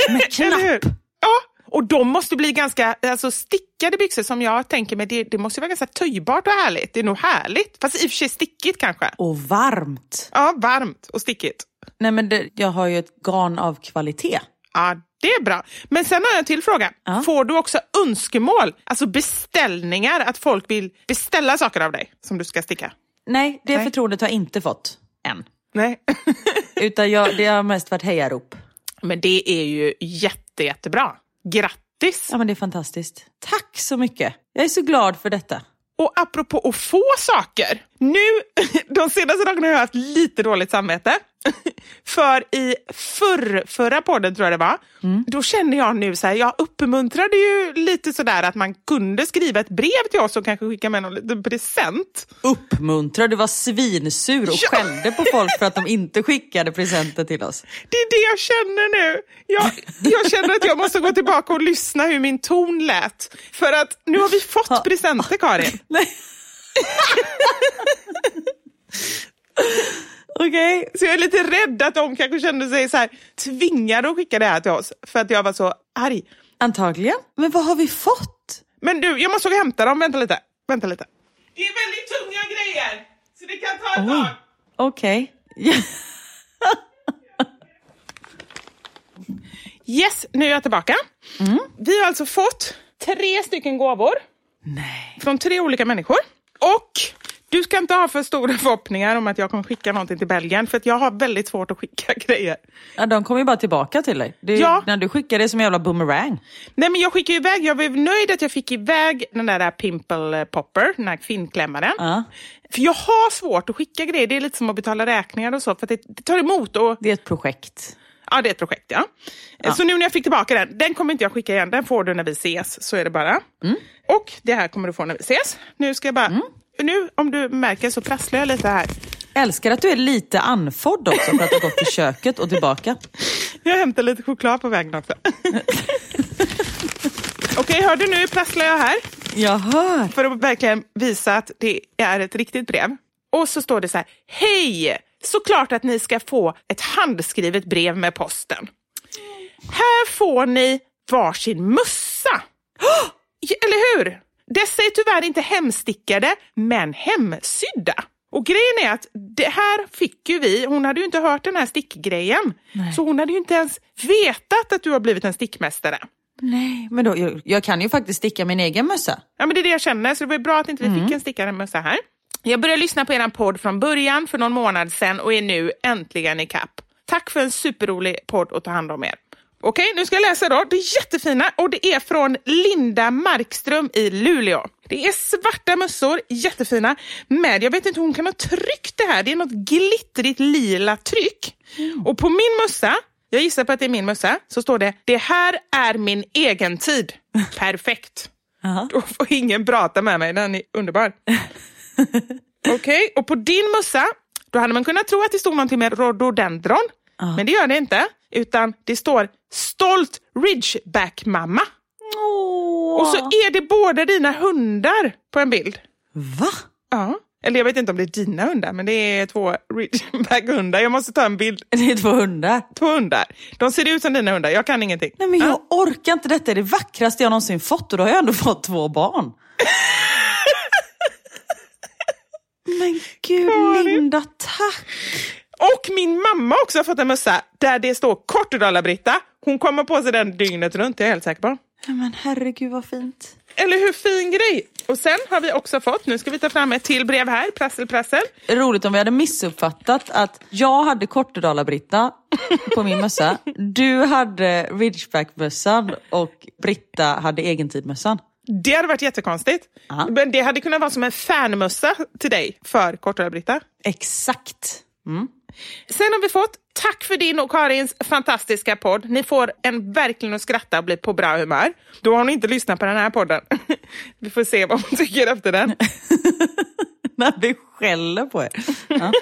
[0.09, 1.02] med knapp.
[1.73, 5.61] Och de måste bli ganska, alltså stickade byxor som jag tänker mig, det, det måste
[5.61, 6.95] vara ganska töjbart och härligt.
[6.95, 9.11] Det är nog härligt, fast i och för sig stickigt kanske.
[9.19, 10.29] Och varmt.
[10.33, 11.65] Ja, varmt och stickigt.
[12.01, 14.41] Nej, men det, jag har ju ett garn av kvalitet.
[14.75, 15.63] Ja, det är bra.
[15.89, 16.93] Men sen har jag en till fråga.
[17.05, 17.23] Ja.
[17.23, 22.45] Får du också önskemål, alltså beställningar, att folk vill beställa saker av dig som du
[22.45, 22.93] ska sticka?
[23.27, 23.85] Nej, det Nej.
[23.85, 25.45] förtroendet har jag inte fått än.
[25.75, 26.01] Nej.
[26.77, 28.55] Utan jag, det har mest varit hejarop.
[29.03, 31.17] Men det är ju jätte, jättebra.
[31.45, 32.29] Grattis!
[32.31, 33.27] Ja, men det är fantastiskt.
[33.39, 34.35] Tack så mycket.
[34.53, 35.63] Jag är så glad för detta.
[35.99, 37.87] Och apropå att få saker.
[37.99, 38.19] Nu,
[38.95, 41.19] de senaste dagarna har jag haft lite dåligt samvete.
[42.07, 44.79] För i förr, förra podden tror jag det var,
[45.27, 49.61] då kände jag nu så här, jag uppmuntrade ju lite sådär att man kunde skriva
[49.61, 52.27] ett brev till oss och kanske skicka med någon liten present.
[52.41, 54.69] Uppmuntra, du var svinsur och Ja.
[54.71, 57.63] skällde på folk för att de inte skickade presenter till oss.
[57.89, 59.21] Det är det jag känner nu.
[59.47, 59.73] Jag,
[60.13, 63.37] jag känner att jag måste gå tillbaka och lyssna hur min ton lät.
[63.53, 65.79] För att nu har vi fått presenter, Karin.
[65.89, 66.09] Nej.
[70.41, 70.89] Okej.
[70.95, 73.09] Så jag är lite rädd att de kanske kände sig så här,
[73.45, 76.23] tvingade att skicka det här till oss för att jag var så arg.
[76.59, 77.17] Antagligen.
[77.37, 78.63] Men vad har vi fått?
[78.81, 79.99] Men du, jag måste gå och hämta dem.
[79.99, 80.41] Vänta lite.
[80.69, 81.05] Vänta lite.
[81.55, 83.07] Det är väldigt tunga grejer,
[83.39, 84.27] så det kan ta ett Oj.
[84.27, 84.87] tag.
[84.89, 85.33] Okej.
[89.87, 90.95] Yes, nu är jag tillbaka.
[91.79, 94.13] Vi har alltså fått tre stycken gåvor
[94.65, 95.19] Nej.
[95.23, 96.17] från tre olika människor.
[96.59, 96.91] Och
[97.53, 100.67] du ska inte ha för stora förhoppningar om att jag kommer skicka någonting till Belgien,
[100.67, 102.57] för att jag har väldigt svårt att skicka grejer.
[102.97, 104.35] Ja, de kommer ju bara tillbaka till dig.
[104.47, 104.83] Är, Ja.
[104.87, 106.39] När du skickar det som en jävla boomerang.
[106.75, 110.47] Nej, men jag skickade iväg, jag var nöjd att jag fick iväg den där Pimple
[110.47, 111.93] Popper, den här kvinnklämmaren.
[111.99, 112.23] Ja.
[112.71, 115.63] För jag har svårt att skicka grejer, det är lite som att betala räkningar och
[115.63, 116.77] så, för det, det tar emot.
[116.77, 117.97] Och, Det är ett projekt.
[118.31, 119.05] ja, det är ett projekt, ja.
[119.75, 122.05] Så nu när jag fick tillbaka den, den kommer inte jag skicka igen, den får
[122.05, 123.41] du när vi ses, så är det bara.
[124.09, 125.59] Och det här kommer du få när vi ses.
[125.77, 126.41] Nu ska jag bara,
[126.83, 128.87] nu om du märker så prasslar jag lite här.
[129.35, 132.49] Älskar att du är lite andfådd också för att du har gått till köket och
[132.49, 132.97] tillbaka.
[133.63, 135.13] Jag hämtar lite choklad på vägen också.
[137.57, 138.95] Okej, hör du nu prasslar jag här.
[139.35, 140.09] Jag hör.
[140.09, 142.97] för att verkligen visa att det är ett riktigt brev.
[143.33, 144.99] Och så står det så här, hej!
[145.25, 148.69] Såklart att ni ska få ett handskrivet brev med posten.
[149.71, 152.43] Här får ni varsin mössa.
[153.65, 154.21] Eller hur?
[154.55, 157.95] Dessa är tyvärr inte hemstickade, men hemsydda.
[158.33, 161.57] Och grejen är att det här fick ju vi, hon hade ju inte hört den
[161.57, 162.55] här stickgrejen.
[162.97, 165.99] Så hon hade ju inte ens vetat att du har blivit en stickmästare.
[166.41, 169.23] Nej, men då, jag, jag kan ju faktiskt sticka min egen mössa.
[169.39, 171.13] Ja, men det är det jag känner, så det var bra att inte vi fick
[171.13, 171.99] en stickare mössa här.
[172.43, 175.73] Jag började lyssna på er podd från början för någon månad sedan och är nu
[175.83, 176.81] äntligen i kapp.
[177.05, 179.15] Tack för en superrolig podd att ta hand om er.
[179.65, 180.65] Okej, nu ska jag läsa då.
[180.71, 184.67] Det är jättefina och det är från Linda Markström i Luleå.
[184.89, 186.97] Det är svarta mössor, jättefina,
[187.29, 190.41] med, jag vet inte hur hon kan ha tryckt det här, det är något glittrigt
[190.41, 191.57] lila tryck.
[192.05, 192.95] Och på min mössa,
[193.31, 196.25] jag gissar på att det är min mössa, så står det det här är min
[196.35, 197.13] egen tid.
[197.59, 198.31] Perfekt.
[198.63, 198.89] Jaha.
[198.93, 201.13] Då får ingen prata med mig, den är underbar.
[202.69, 204.05] Okej, och på din mössa,
[204.51, 206.89] då hade man kunnat tro att det stod någonting med rhododendron.
[207.37, 211.63] Men det gör det inte, utan det står stolt ridgeback-mamma.
[212.17, 213.01] Åh.
[213.01, 215.79] Och så är det båda dina hundar på en bild.
[216.13, 216.49] Va?
[216.91, 217.19] Ja.
[217.45, 220.81] Eller jag vet inte om det är dina hundar, men det är två ridgeback-hundar.
[220.81, 221.63] Jag måste ta en bild.
[221.71, 222.63] Det är två hundar.
[222.75, 223.25] Två hundar.
[223.59, 225.11] De ser ut som dina hundar, jag kan ingenting.
[225.19, 228.09] Nej men jag orkar inte, detta är det vackraste jag någonsin fått och då har
[228.09, 229.33] jag ändå fått två barn.
[232.79, 233.85] men gud Karin.
[233.85, 234.87] Linda, tack!
[235.63, 239.21] Och min mamma också har fått en mössa där det står Kortedala-Britta.
[239.45, 241.57] Hon kommer på sig den dygnet runt, jag är helt säker på.
[241.87, 243.37] Ja, men herregud vad fint.
[243.55, 244.69] Eller hur fin grej!
[244.87, 247.51] Och sen har vi också fått, nu ska vi ta fram ett till brev här,
[247.51, 248.23] prassel prassel.
[248.49, 252.11] Roligt om vi hade missuppfattat att jag hade Kortedala-Britta
[252.75, 253.39] på min mössa,
[253.75, 258.19] du hade Ridgeback-mössan och Britta hade egentid-mössan.
[258.63, 259.67] Det hade varit jättekonstigt.
[259.89, 260.07] Ja.
[260.11, 263.61] Men det hade kunnat vara som en fanmössa till dig för Kortedala-Britta.
[263.85, 264.83] Exakt.
[265.91, 269.11] Sen har vi fått tack för din och Karins fantastiska podd.
[269.11, 271.73] Ni får en verkligen att skratta och bli på bra humör.
[272.01, 273.41] Då har hon inte lyssnat på den här podden.
[274.19, 275.77] Vi får se vad hon tycker efter den.
[277.17, 278.51] När vi skäller på er.
[278.89, 279.13] Ja.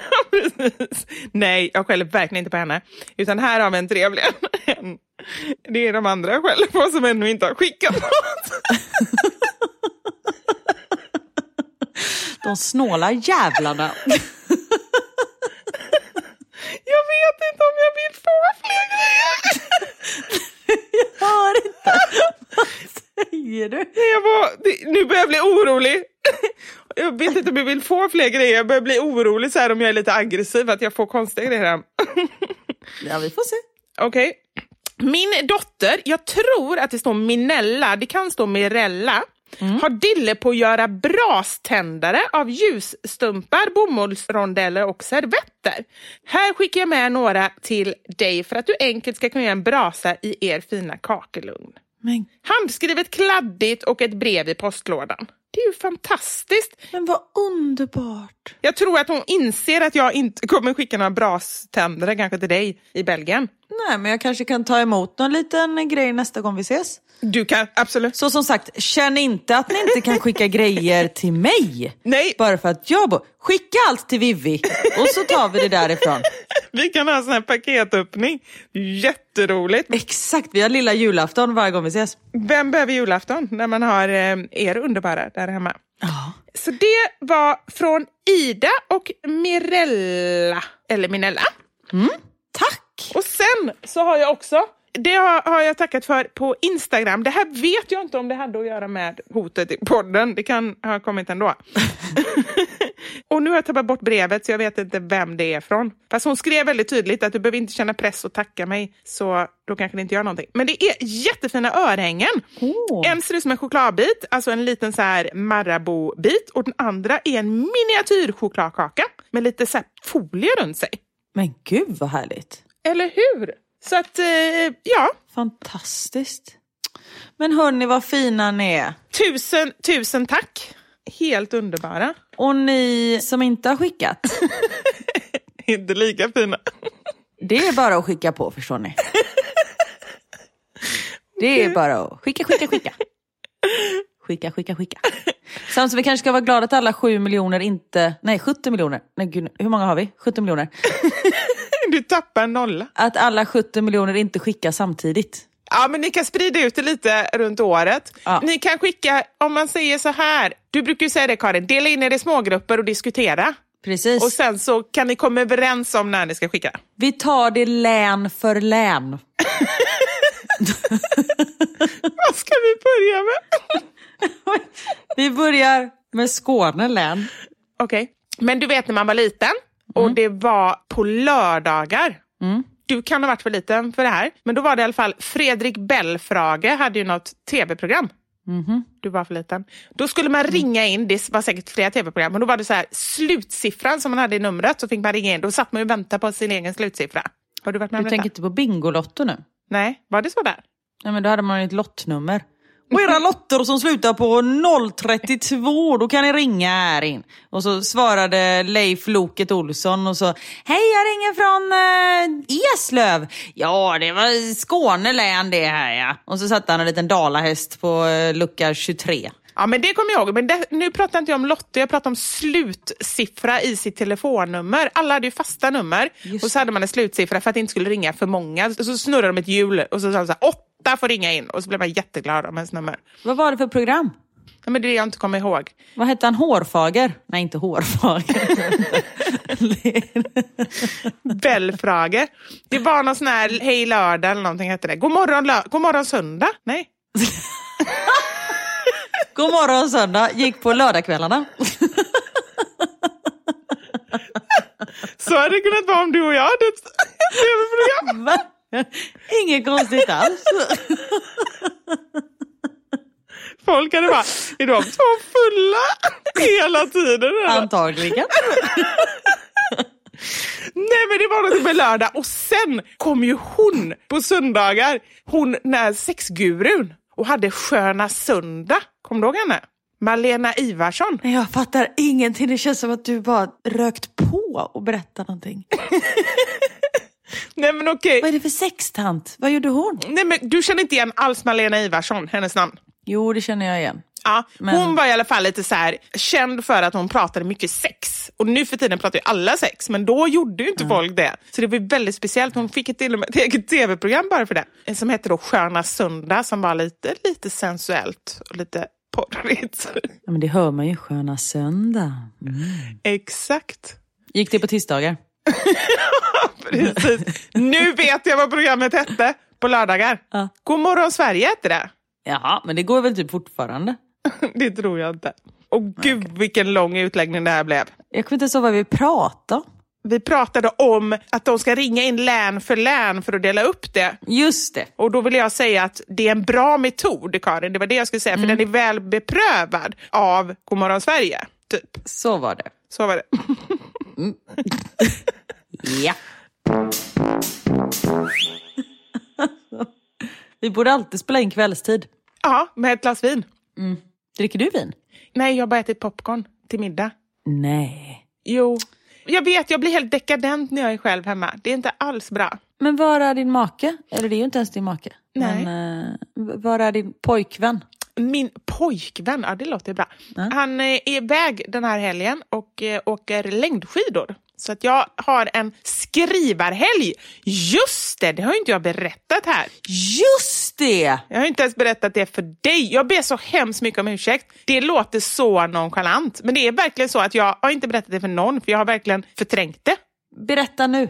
[1.33, 2.81] Nej, jag skäller verkligen inte på henne.
[3.17, 4.23] Utan här har vi en trevlig
[4.65, 4.99] en.
[5.69, 8.53] Det är de andra jag skäller på som ännu inte har skickat något.
[12.45, 13.91] De snåla jävlarna.
[17.31, 19.37] Vet inte om jag vill få fler grejer.
[21.21, 21.93] Jag hör inte.
[22.57, 22.67] Vad
[23.31, 23.77] säger du?
[23.95, 26.03] Jag var, det, nu börjar jag bli orolig.
[26.97, 28.55] Jag vet inte om jag vill få fler grejer.
[28.57, 31.47] Jag börjar bli orolig så här om jag är lite aggressiv att jag får konstiga
[31.47, 31.83] grejer hem.
[33.09, 33.57] Ja, vi får se.
[34.01, 34.33] Okej.
[34.97, 39.25] Min dotter, jag tror att det står Minella, det kan stå Mirella,
[39.59, 45.85] har dille på att göra braständare av ljusstumpar, bomullsrondeller och servetter.
[46.27, 49.63] Här skickar jag med några till dig för att du enkelt ska kunna göra en
[49.63, 51.73] brasa i er fina kakelugn.
[52.03, 55.27] Men, Handskrivet kladdigt och ett brev i postlådan.
[55.51, 56.77] Det är ju fantastiskt.
[56.93, 57.21] men vad
[57.53, 58.55] underbart.
[58.61, 62.81] Jag tror att hon inser att jag inte kommer skicka några braständare kanske till dig
[62.93, 63.49] i Belgien.
[63.89, 67.01] Nej, men jag kanske kan ta emot någon liten grej nästa gång vi ses.
[67.21, 68.17] Du kan, absolut.
[68.17, 71.97] Så som sagt, känn inte att ni inte kan skicka grejer till mig.
[72.03, 73.21] Nej, Bara för att jag bor.
[73.41, 74.63] Skicka allt till Vivi
[74.99, 76.23] och så tar vi det därifrån.
[76.73, 78.41] vi kan ha en sån här paketöppning.
[78.73, 79.95] Jätteroligt.
[79.95, 82.17] Exakt, vi har lilla julafton varje gång vi ses.
[82.33, 85.77] Vem behöver julafton när man har eh, er underbara där hemma?
[86.01, 86.33] Ja.
[86.55, 91.43] Så det var från Ida och Mirella, eller Minella.
[92.53, 93.13] Tack!
[93.15, 94.61] Och sen så har jag också,
[94.93, 97.23] det har, har jag tackat för på Instagram.
[97.23, 100.35] Det här vet jag inte om det hade att göra med hotet i podden.
[100.35, 101.55] Det kan ha kommit ändå.
[103.29, 105.91] och nu har jag tappat bort brevet så jag vet inte vem det är från.
[106.11, 108.95] Fast hon skrev väldigt tydligt att du behöver inte känna press och tacka mig.
[109.05, 110.47] Så då kanske det inte gör någonting.
[110.55, 112.43] Men det är jättefina örhängen.
[112.61, 113.11] Åh.
[113.11, 116.51] En ser ut som en chokladbit, alltså en liten så här Marabou-bit.
[116.55, 120.91] Och den andra är en miniatyr chokladkaka med lite så här folie runt sig.
[121.35, 122.63] Men gud vad härligt.
[122.89, 123.55] Eller hur?
[123.85, 124.25] Så att, eh,
[124.83, 125.11] ja.
[125.35, 126.57] Fantastiskt.
[127.37, 128.95] Men hörni vad fina ni är.
[129.19, 130.75] Tusen, tusen tack.
[131.19, 132.15] Helt underbara.
[132.37, 134.19] Och ni som inte har skickat,
[135.67, 136.59] Inte lika fina.
[137.49, 138.95] det är bara att skicka på förstår ni.
[141.41, 142.93] Det är bara att skicka, skicka, skicka.
[144.23, 145.01] Skicka, skicka, skicka.
[145.69, 149.01] Samt som vi kanske ska vara glada att alla 7 miljoner inte, nej 70 miljoner,
[149.17, 150.13] nej gud, hur många har vi?
[150.19, 150.69] 70 miljoner.
[151.93, 152.87] Du tappar en nolla.
[152.95, 155.47] Att alla 70 miljoner inte skickar samtidigt.
[155.71, 158.13] Ja, men ni kan sprida ut det lite runt året.
[158.25, 158.41] Ja.
[158.43, 161.89] Ni kan skicka, om man säger så här, du brukar ju säga det Karin, dela
[161.89, 163.55] in er i smågrupper och diskutera.
[163.85, 164.23] Precis.
[164.23, 166.71] Och sen så kan ni komma överens om när ni ska skicka.
[166.97, 169.11] Vi tar det län för län.
[172.03, 173.83] Vad ska vi börja med?
[175.17, 177.27] Vi börjar med Skåne län.
[177.83, 178.11] Okej.
[178.39, 179.53] Men du vet när man var liten
[179.95, 182.19] och det var på lördagar.
[182.87, 184.93] du kan ha varit för liten för det här, men då var det i alla
[184.93, 188.09] fall Fredrik Belfrage hade ju något tv-program.
[189.01, 189.65] Du var för liten.
[189.95, 192.75] Då skulle man ringa in, det var säkert flera tv-program, men då var det så
[192.75, 195.41] här slutsiffran som man hade i numret, så fick man ringa in.
[195.41, 197.23] Då satt man ju och väntade på sin egen slutsiffra.
[197.63, 199.37] Har du varit med om Du tänker inte på Bingolotto nu?
[199.71, 200.61] Nej, var det så där?
[201.05, 202.43] Nej men då hade man ju ett lottnummer.
[202.93, 204.43] Och era lotter som slutar på
[204.97, 207.23] 032, då kan ni ringa här in.
[207.51, 210.27] Och så svarade Leif Loket Olsson och så
[210.65, 213.27] Hej jag ringer från eh, Eslöv.
[213.55, 216.17] Ja det var Skåne län det här ja.
[216.25, 219.31] Och så satte han en liten dalahäst på eh, lucka 23.
[219.55, 220.35] Ja, men det kommer jag ihåg.
[220.35, 224.91] Men det, nu pratar inte jag om lotter, jag pratar om slutsiffra i sitt telefonnummer.
[224.93, 227.61] Alla hade ju fasta nummer Just och så hade man en slutsiffra för att det
[227.61, 228.75] inte skulle ringa för många.
[228.75, 231.51] Så snurrade de ett hjul och så sa de så här, åtta får ringa in
[231.51, 232.97] och så blev man jätteglad om ens nummer.
[233.25, 234.11] Vad var det för program?
[234.65, 235.71] Ja, men det är det jag inte kommer ihåg.
[235.95, 236.35] Vad hette han?
[236.35, 237.13] Hårfager?
[237.27, 238.47] Nej inte Hårfager.
[241.43, 242.27] Belfrage.
[242.69, 244.97] Det var någon sån här Hej lördag eller någonting hette det.
[244.97, 246.49] God morgon, lö- God morgon söndag?
[246.65, 246.89] Nej.
[249.35, 251.45] God morgon söndag, gick på lördagskvällarna.
[255.19, 256.85] Så hade det kunnat vara om du och jag hade ett
[257.41, 258.39] tv-program.
[259.43, 260.45] Inget konstigt alls.
[263.65, 264.25] Folk hade bara,
[264.59, 265.87] är de två fulla
[266.49, 267.29] hela tiden?
[267.29, 267.61] eller?
[267.63, 268.27] Antagligen.
[270.75, 275.57] Nej men det var något med lördag och sen kom ju hon på söndagar, hon
[275.65, 278.81] när sexgurun och hade Sköna söndag.
[279.03, 279.61] Kommer du ihåg henne?
[280.01, 281.19] Malena Ivarsson.
[281.23, 282.49] Nej, Jag fattar ingenting.
[282.49, 285.65] Det känns som att du bara rökt på och berättat någonting.
[287.55, 288.21] Nej men okej.
[288.21, 289.35] Vad är det för sextant?
[289.39, 290.01] Vad gjorde hon?
[290.09, 292.77] Nej men du känner inte igen alls Malena Ivarsson, hennes namn?
[293.07, 294.03] Jo, det känner jag igen.
[294.25, 297.45] Ja, Men- Hon var i alla fall lite så här, känd för att hon pratade
[297.45, 298.31] mycket sex.
[298.37, 301.37] Och nu för tiden pratar ju alla sex, men då gjorde ju inte folk det.
[301.51, 302.55] Så det var väldigt speciellt.
[302.55, 304.55] Hon fick till och med ett eget tv-program bara för
[304.85, 304.95] det.
[304.95, 309.89] Som hette då Sköna söndag, som var lite, lite sensuellt och lite porrigt.
[310.27, 310.97] Ja, men det hör man ju.
[310.97, 312.13] Sköna söndag.
[312.43, 312.55] Mm.
[313.05, 313.95] Exakt.
[314.35, 315.17] Gick det på tisdagar?
[316.71, 317.49] Precis.
[317.55, 320.21] Nu vet jag vad programmet hette på lördagar.
[320.31, 320.49] Ja.
[320.65, 321.91] God morgon Sverige hette det.
[322.25, 323.97] Jaha, men det går väl typ fortfarande?
[324.55, 325.33] Det tror jag inte.
[325.69, 327.85] Och gud vilken lång utläggning det här blev.
[328.11, 329.71] Jag kommer inte ens ihåg vad vi pratade om.
[330.03, 333.93] Vi pratade om att de ska ringa in län för län för att dela upp
[333.95, 334.17] det.
[334.27, 334.87] Just det.
[334.97, 337.73] Och då vill jag säga att det är en bra metod, Karin.
[337.73, 341.41] Det var det jag skulle säga, för den är väl beprövad av Godmorgon Sverige.
[341.71, 341.99] Typ.
[342.05, 342.69] Så var det.
[342.89, 343.23] Så var det.
[346.03, 346.15] Ja.
[350.61, 352.07] Vi borde alltid spela in kvällstid.
[352.43, 353.45] ja, med ett glas vin.
[354.39, 354.93] Dricker du vin?
[355.35, 357.11] Nej, jag har bara ätit popcorn till middag.
[357.47, 358.27] Nej.
[358.45, 358.79] Jo.
[359.27, 361.51] Jag vet, jag blir helt dekadent när jag är själv hemma.
[361.63, 362.59] Det är inte alls bra.
[362.81, 363.97] Men var är din make?
[364.11, 365.11] Eller det är ju inte ens din make.
[365.35, 365.65] Nej.
[365.65, 367.85] Men, eh, var är din pojkvän?
[368.21, 370.07] Min pojkvän, ja det låter bra.
[370.37, 370.49] Ja.
[370.53, 374.35] Han eh, är iväg den här helgen och eh, åker längdskidor.
[374.61, 377.15] Så att jag har en skrivarhelg.
[377.45, 379.69] Just det, det har ju inte jag berättat här.
[379.89, 381.19] Just det!
[381.29, 382.93] Jag har inte ens berättat det för dig.
[382.93, 384.53] Jag ber så hemskt mycket om ursäkt.
[384.65, 386.41] Det låter så nonchalant.
[386.45, 388.79] Men det är verkligen så att jag har inte berättat det för någon, för jag
[388.79, 389.97] har verkligen förträngt det.
[390.47, 391.09] Berätta nu.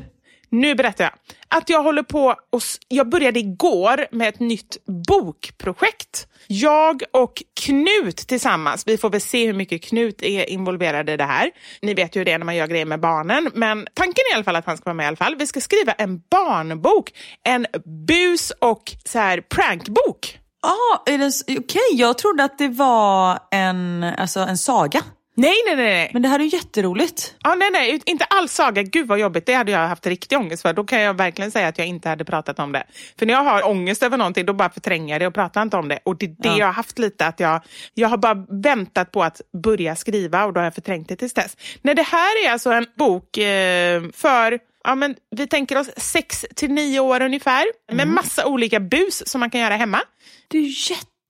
[0.51, 1.13] Nu berättar jag.
[1.49, 4.77] Att jag håller på och jag började igår med ett nytt
[5.09, 6.27] bokprojekt.
[6.47, 11.25] Jag och Knut tillsammans, vi får väl se hur mycket Knut är involverad i det
[11.25, 11.51] här.
[11.83, 14.35] Ni vet ju det är när man gör grejer med barnen, men tanken är i
[14.35, 15.37] alla fall att han ska vara med i alla fall.
[15.37, 17.13] Vi ska skriva en barnbok,
[17.45, 17.67] en
[18.07, 20.39] bus och så här prankbok.
[20.63, 21.15] Ah, okej.
[21.15, 21.59] Okay.
[21.59, 25.03] Okej, jag trodde att det var en, alltså en saga.
[25.41, 25.85] Nej, nej, nej.
[25.87, 26.11] nej.
[26.13, 27.35] Men det här är ju jätteroligt.
[27.43, 28.83] Ja, nej, nej, inte alls saga.
[28.83, 29.47] Gud vad jobbigt.
[29.47, 30.73] Det hade jag haft riktig ångest för.
[30.73, 32.85] Då kan jag verkligen säga att jag inte hade pratat om det.
[33.19, 35.77] För när jag har ångest över någonting, då bara förtränger jag det och pratar inte
[35.77, 35.99] om det.
[36.05, 36.59] Och det är det Ja.
[36.59, 37.61] jag har haft lite, att jag,
[37.95, 41.35] jag har bara väntat på att börja skriva och då har jag förträngt det tills
[41.35, 41.57] dess.
[41.83, 46.47] Nej, det här är alltså en bok eh, för Ja, men vi tänker oss sex
[46.57, 50.01] till nio år ungefär, med massa olika bus som man kan göra hemma.
[50.49, 50.73] Det är ju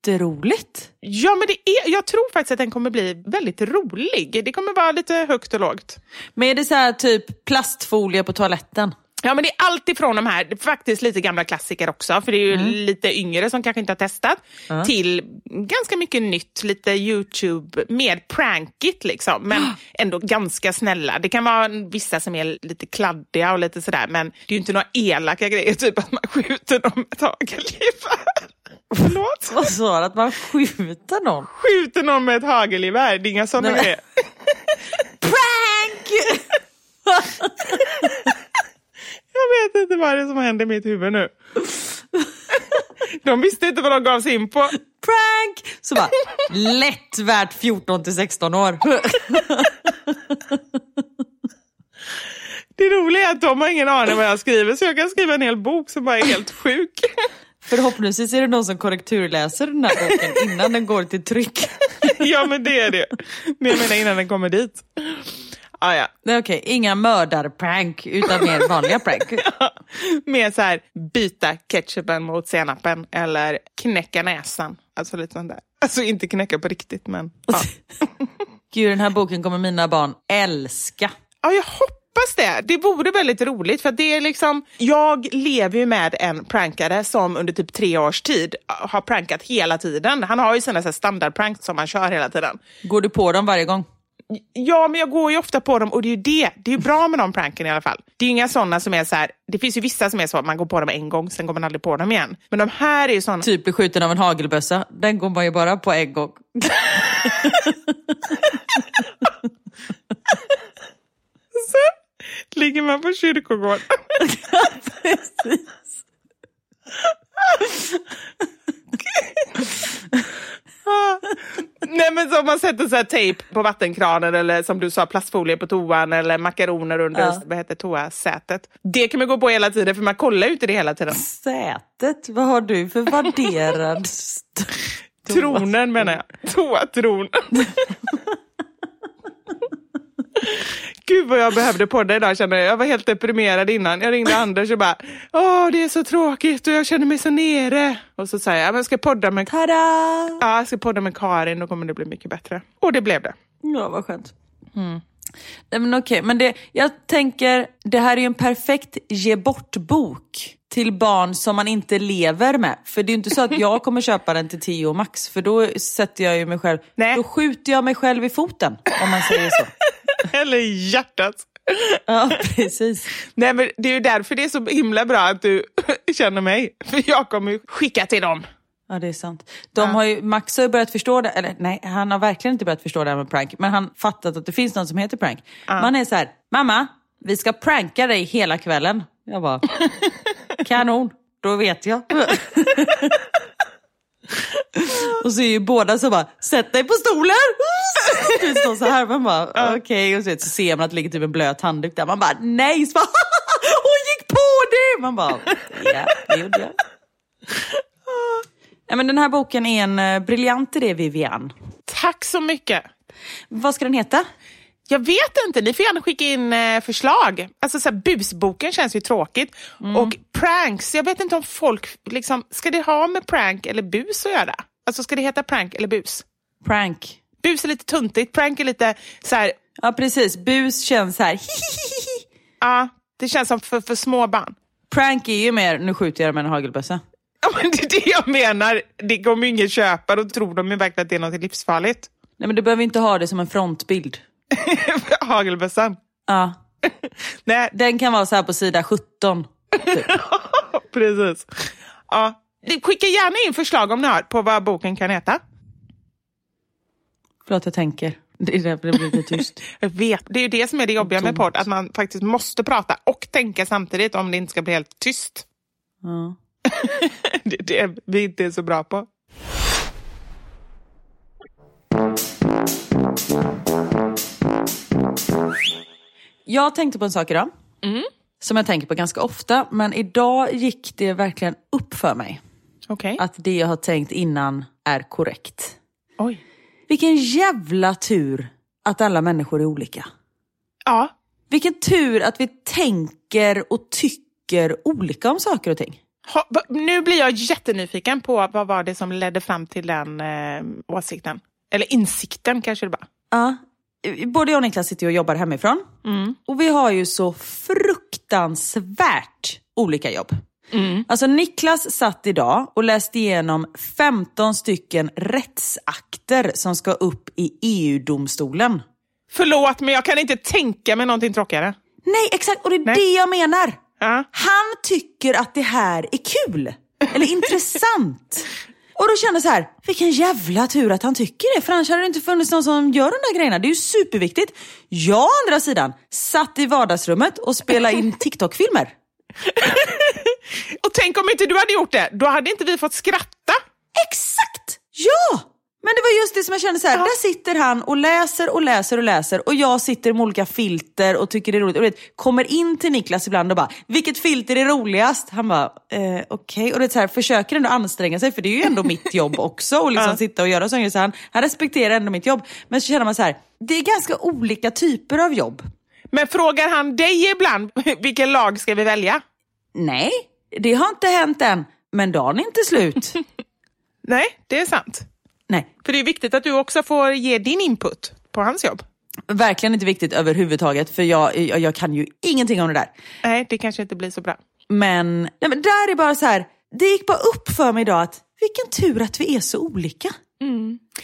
[0.06, 0.90] jätteroligt.
[1.00, 4.42] Ja, men det är, jag tror faktiskt att den kommer bli väldigt rolig.
[4.44, 5.98] Det kommer vara lite högt och lågt.
[6.34, 8.94] Men är det så här typ plastfolie på toaletten?
[9.22, 12.38] Ja, men det är allt ifrån de här, faktiskt lite gamla klassiker också, för det
[12.38, 14.38] är ju lite yngre som kanske inte har testat,
[14.86, 19.62] till ganska mycket nytt, lite YouTube, mer prankigt liksom, men
[19.98, 21.18] ändå ganska snälla.
[21.18, 24.58] Det kan vara vissa som är lite kladdiga och lite sådär, men det är ju
[24.58, 28.59] inte några elaka grejer, typ att man skjuter dem med ett hagelgevär.
[28.96, 29.50] Förlåt?
[29.52, 30.04] Vad sa du?
[30.06, 31.46] Att man skjuter någon?
[31.46, 34.00] Skjuter någon med ett hagelgevär, det är inga sådana men- grejer.
[35.20, 36.08] Prank!
[39.32, 41.28] Jag vet Lite vad är det som händer i mitt huvud nu?
[43.24, 44.60] De visste inte vad de gav sig in på.
[45.04, 45.78] Prank!
[45.80, 46.08] Så bara,
[46.50, 48.78] lätt värt 14 till 16 år.
[52.76, 55.34] Det roliga är att de har ingen aning vad jag skriver så jag kan skriva
[55.34, 56.90] en hel bok som bara är helt sjuk.
[57.62, 61.58] Förhoppningsvis är det någon som korrekturläser den här boken innan den går till tryck.
[62.18, 63.06] Ja men det är det.
[63.60, 64.82] Men jag menar innan den kommer dit.
[65.78, 66.08] Ah, ja.
[66.38, 69.22] Okej, inga mördarprank utan mer vanliga prank.
[70.26, 70.80] Mer så här
[71.14, 74.76] byta ketchupen mot senapen eller knäcka näsan.
[74.96, 75.60] Alltså lite sånt där.
[75.80, 77.30] Alltså inte knäcka på riktigt men.
[77.46, 77.60] Ja,
[78.74, 81.10] Gud, den här boken kommer mina barn älska.
[81.42, 81.99] ja jag hoppas
[82.40, 82.60] det.
[82.64, 84.64] Det vore väldigt roligt för det är liksom.
[84.78, 89.78] Jag lever ju med en prankare som under typ tre års tid har prankat hela
[89.78, 90.22] tiden.
[90.22, 92.58] Han har ju sina standardpranks som han kör hela tiden.
[92.82, 93.84] Går du på dem varje gång?
[94.52, 96.50] Ja, men jag går ju ofta på dem och det är ju det.
[96.56, 98.00] Det är ju bra med de pranken i alla fall.
[98.16, 99.30] Det är ju inga sådana som är så här.
[99.52, 101.46] Det finns ju vissa som är så att man går på dem en gång, sen
[101.46, 102.36] går man aldrig på dem igen.
[102.50, 103.42] Men de här är ju sådana.
[103.42, 104.84] Typ bli skjuten av en hagelbössa.
[104.90, 106.30] Den går man ju bara på en gång.
[112.56, 113.80] Ligger man på kyrkogården.
[121.88, 125.56] Nej men som man sätter så här tejp på vattenkranen eller som du sa plastfolie
[125.56, 127.42] på toan eller makaroner under Ja.
[127.46, 128.68] vad heter toasätet.
[128.82, 131.14] Det kan man gå på hela tiden för man kollar ju inte det hela tiden.
[131.14, 134.08] Sätet, vad har du för värderad
[135.28, 136.52] Tronen menar jag.
[136.54, 137.28] Toatron.
[141.06, 142.66] Gud vad jag behövde podda idag kände jag.
[142.66, 144.00] Jag var helt deprimerad innan.
[144.00, 144.96] Jag ringde Anders och bara,
[145.32, 147.96] åh det är så tråkigt och jag känner mig så nere.
[148.16, 149.72] Och så sa jag, "Ja, men jag ska podda med, Tada!
[150.40, 152.62] ja, jag ska podda med Karin, då kommer det bli mycket bättre.
[152.80, 153.34] Och det blev det.
[153.62, 154.32] Ja, vad skönt.
[155.70, 160.56] Nej, men okej, men det, jag tänker, det här är ju en perfekt ge bort-bok
[160.72, 162.76] till barn som man inte lever med.
[162.84, 165.42] För det är ju inte så att jag kommer köpa den till 10 max, för
[165.42, 167.16] då sätter jag ju mig själv, Nej.
[167.16, 169.64] då skjuter jag mig själv i foten, om man säger så.
[170.32, 171.34] Eller hjärtat.
[172.06, 173.06] Ja, precis.
[173.34, 175.64] Nej men det är ju därför det är så himla bra att du
[176.16, 176.76] känner mig.
[176.84, 178.46] För jag kommer ju skicka till dem.
[178.88, 179.50] Ja, det är sant.
[179.74, 182.64] De har ju, Max har ju börjat förstå det, eller nej, han har verkligen inte
[182.64, 185.16] börjat förstå det här med prank, men han fattat att det finns något som heter
[185.16, 185.38] prank.
[185.68, 186.86] Man är så här, mamma,
[187.24, 189.02] vi ska pranka dig hela kvällen.
[189.24, 189.60] Jag bara,
[190.66, 191.10] kanon,
[191.42, 192.02] då vet jag.
[195.24, 197.34] och så är ju båda så bara, sätt dig på stolen!
[198.40, 200.94] Du står så här, man bara, okej, och så, vet, så ser man att det
[200.94, 203.04] ligger typ en blöt handduk där, man bara, nej, så bara,
[203.82, 205.02] hon gick på det!
[205.02, 205.38] Man bara,
[205.84, 206.72] ja, det gjorde jag.
[208.88, 211.52] Ja, men den här boken är en uh, briljant idé, Vivian.
[211.84, 212.84] Tack så mycket.
[213.48, 214.24] Vad ska den heta?
[214.90, 217.48] Jag vet inte, ni får gärna skicka in eh, förslag.
[217.60, 219.56] Alltså så här, busboken känns ju tråkigt.
[219.96, 224.26] Och pranks, jag vet inte om folk, liksom, ska det ha med prank eller bus
[224.26, 224.54] att göra?
[224.86, 226.24] Alltså ska det heta prank eller bus?
[226.66, 227.16] Prank.
[227.42, 230.36] Bus är lite tuntigt, prank är lite så här, Ja, precis.
[230.36, 231.40] Bus känns så här.
[232.60, 234.54] ja, det känns som för, för små barn.
[234.94, 237.00] Prank är ju mer, nu skjuter jag med en hagelbössa.
[237.42, 238.82] Ja, men det är det jag menar.
[238.96, 242.10] Det kommer ju ingen köpa, då tror de ju verkligen att det är något livsfarligt.
[242.36, 244.18] Nej, men du behöver inte ha det som en frontbild.
[245.20, 245.96] Hagelbössan.
[246.26, 246.54] Ja.
[247.44, 249.46] Nej, Den kan vara så här på sida 17.
[249.84, 250.06] Typ.
[250.92, 251.46] precis.
[252.10, 252.42] Ja.
[252.82, 255.38] Skicka gärna in förslag om ni har på vad boken kan heta.
[257.46, 258.18] Förlåt, jag tänker.
[258.38, 259.60] Det är därför det blir lite tyst.
[259.80, 260.22] Jag vet.
[260.26, 262.96] Det är ju det som är det jobbiga med podd, att man faktiskt måste prata
[263.04, 265.46] och tänka samtidigt om det inte ska bli helt tyst.
[266.02, 266.34] Ja.
[267.44, 269.06] Det är det vi inte är så bra på.
[276.50, 277.48] Jag tänkte på en sak idag.
[278.42, 279.66] Som jag tänker på ganska ofta.
[279.70, 282.40] Men idag gick det verkligen upp för mig.
[282.88, 283.16] Okej.
[283.20, 285.76] Att det jag har tänkt innan är korrekt.
[286.18, 286.44] Oj.
[286.88, 288.48] Vilken jävla tur
[288.84, 290.06] att alla människor är olika.
[290.84, 291.08] Ja.
[291.48, 296.00] Vilken tur att vi tänker och tycker olika om saker och ting.
[296.34, 300.62] Ha, nu blir jag jättenyfiken på vad var det som ledde fram till den eh,
[300.96, 301.40] åsikten.
[301.70, 303.06] Eller insikten kanske det var.
[303.30, 303.56] Ja.
[304.26, 305.82] Både jag och Niklas sitter och jobbar hemifrån.
[306.46, 310.28] Och vi har ju så fruktansvärt olika jobb.
[311.08, 318.82] Alltså Niklas satt idag och läste igenom 15 stycken rättsakter som ska upp i EU-domstolen.
[319.32, 321.74] Förlåt, men jag kan inte tänka mig någonting tråkigare.
[322.06, 322.64] Nej, exakt.
[322.64, 322.94] Och det är Nej.
[322.94, 323.72] det jag menar.
[324.00, 324.24] Ja.
[324.30, 326.74] Han tycker att det här är kul.
[327.14, 328.46] Eller intressant.
[329.00, 331.60] Och då kände jag så här, vilken jävla tur att han tycker det.
[331.60, 333.58] För annars hade det inte funnits någon som gör de där grejerna.
[333.58, 334.52] Det är ju superviktigt.
[334.88, 338.94] Jag å andra sidan satt i vardagsrummet och spelade in TikTok-filmer.
[340.86, 343.52] Och tänk om inte du hade gjort det, då hade inte vi fått skratta.
[344.08, 344.78] Exakt!
[344.92, 345.49] Ja!
[345.82, 347.02] Men det var just det som jag kände så här, Ja.
[347.02, 351.16] där sitter han och läser och läser och läser och jag sitter med olika filter
[351.16, 351.76] och tycker det är roligt.
[351.76, 355.30] Och vet, kommer in till Niklas ibland och bara, vilket filter är roligast?
[355.30, 356.72] Han bara, eh, okej.
[356.72, 359.14] Och det är så här, försöker ändå anstränga sig för det är ju ändå mitt
[359.14, 360.92] jobb också och liksom sitta och göra sånt.
[360.92, 362.42] Så han, han respekterar ändå mitt jobb.
[362.68, 365.62] Men så känner man så här, det är ganska olika typer av jobb.
[366.12, 367.70] Men frågar han dig ibland,
[368.00, 369.20] vilken lag ska vi välja?
[369.74, 370.10] Nej,
[370.58, 371.64] det har inte hänt än.
[371.92, 373.12] Men dagen är inte slut.
[374.08, 375.00] Nej, det är sant.
[375.50, 378.82] Nej, För det är viktigt att du också får ge din input på hans jobb.
[379.28, 382.90] verkligen inte viktigt överhuvudtaget för jag, jag, jag kan ju ingenting om det där.
[383.24, 384.36] Nej, det kanske inte blir så bra.
[384.68, 386.46] Men, nej, men där är bara så här,
[386.78, 390.08] det gick bara upp för mig idag att vilken tur att vi är så olika.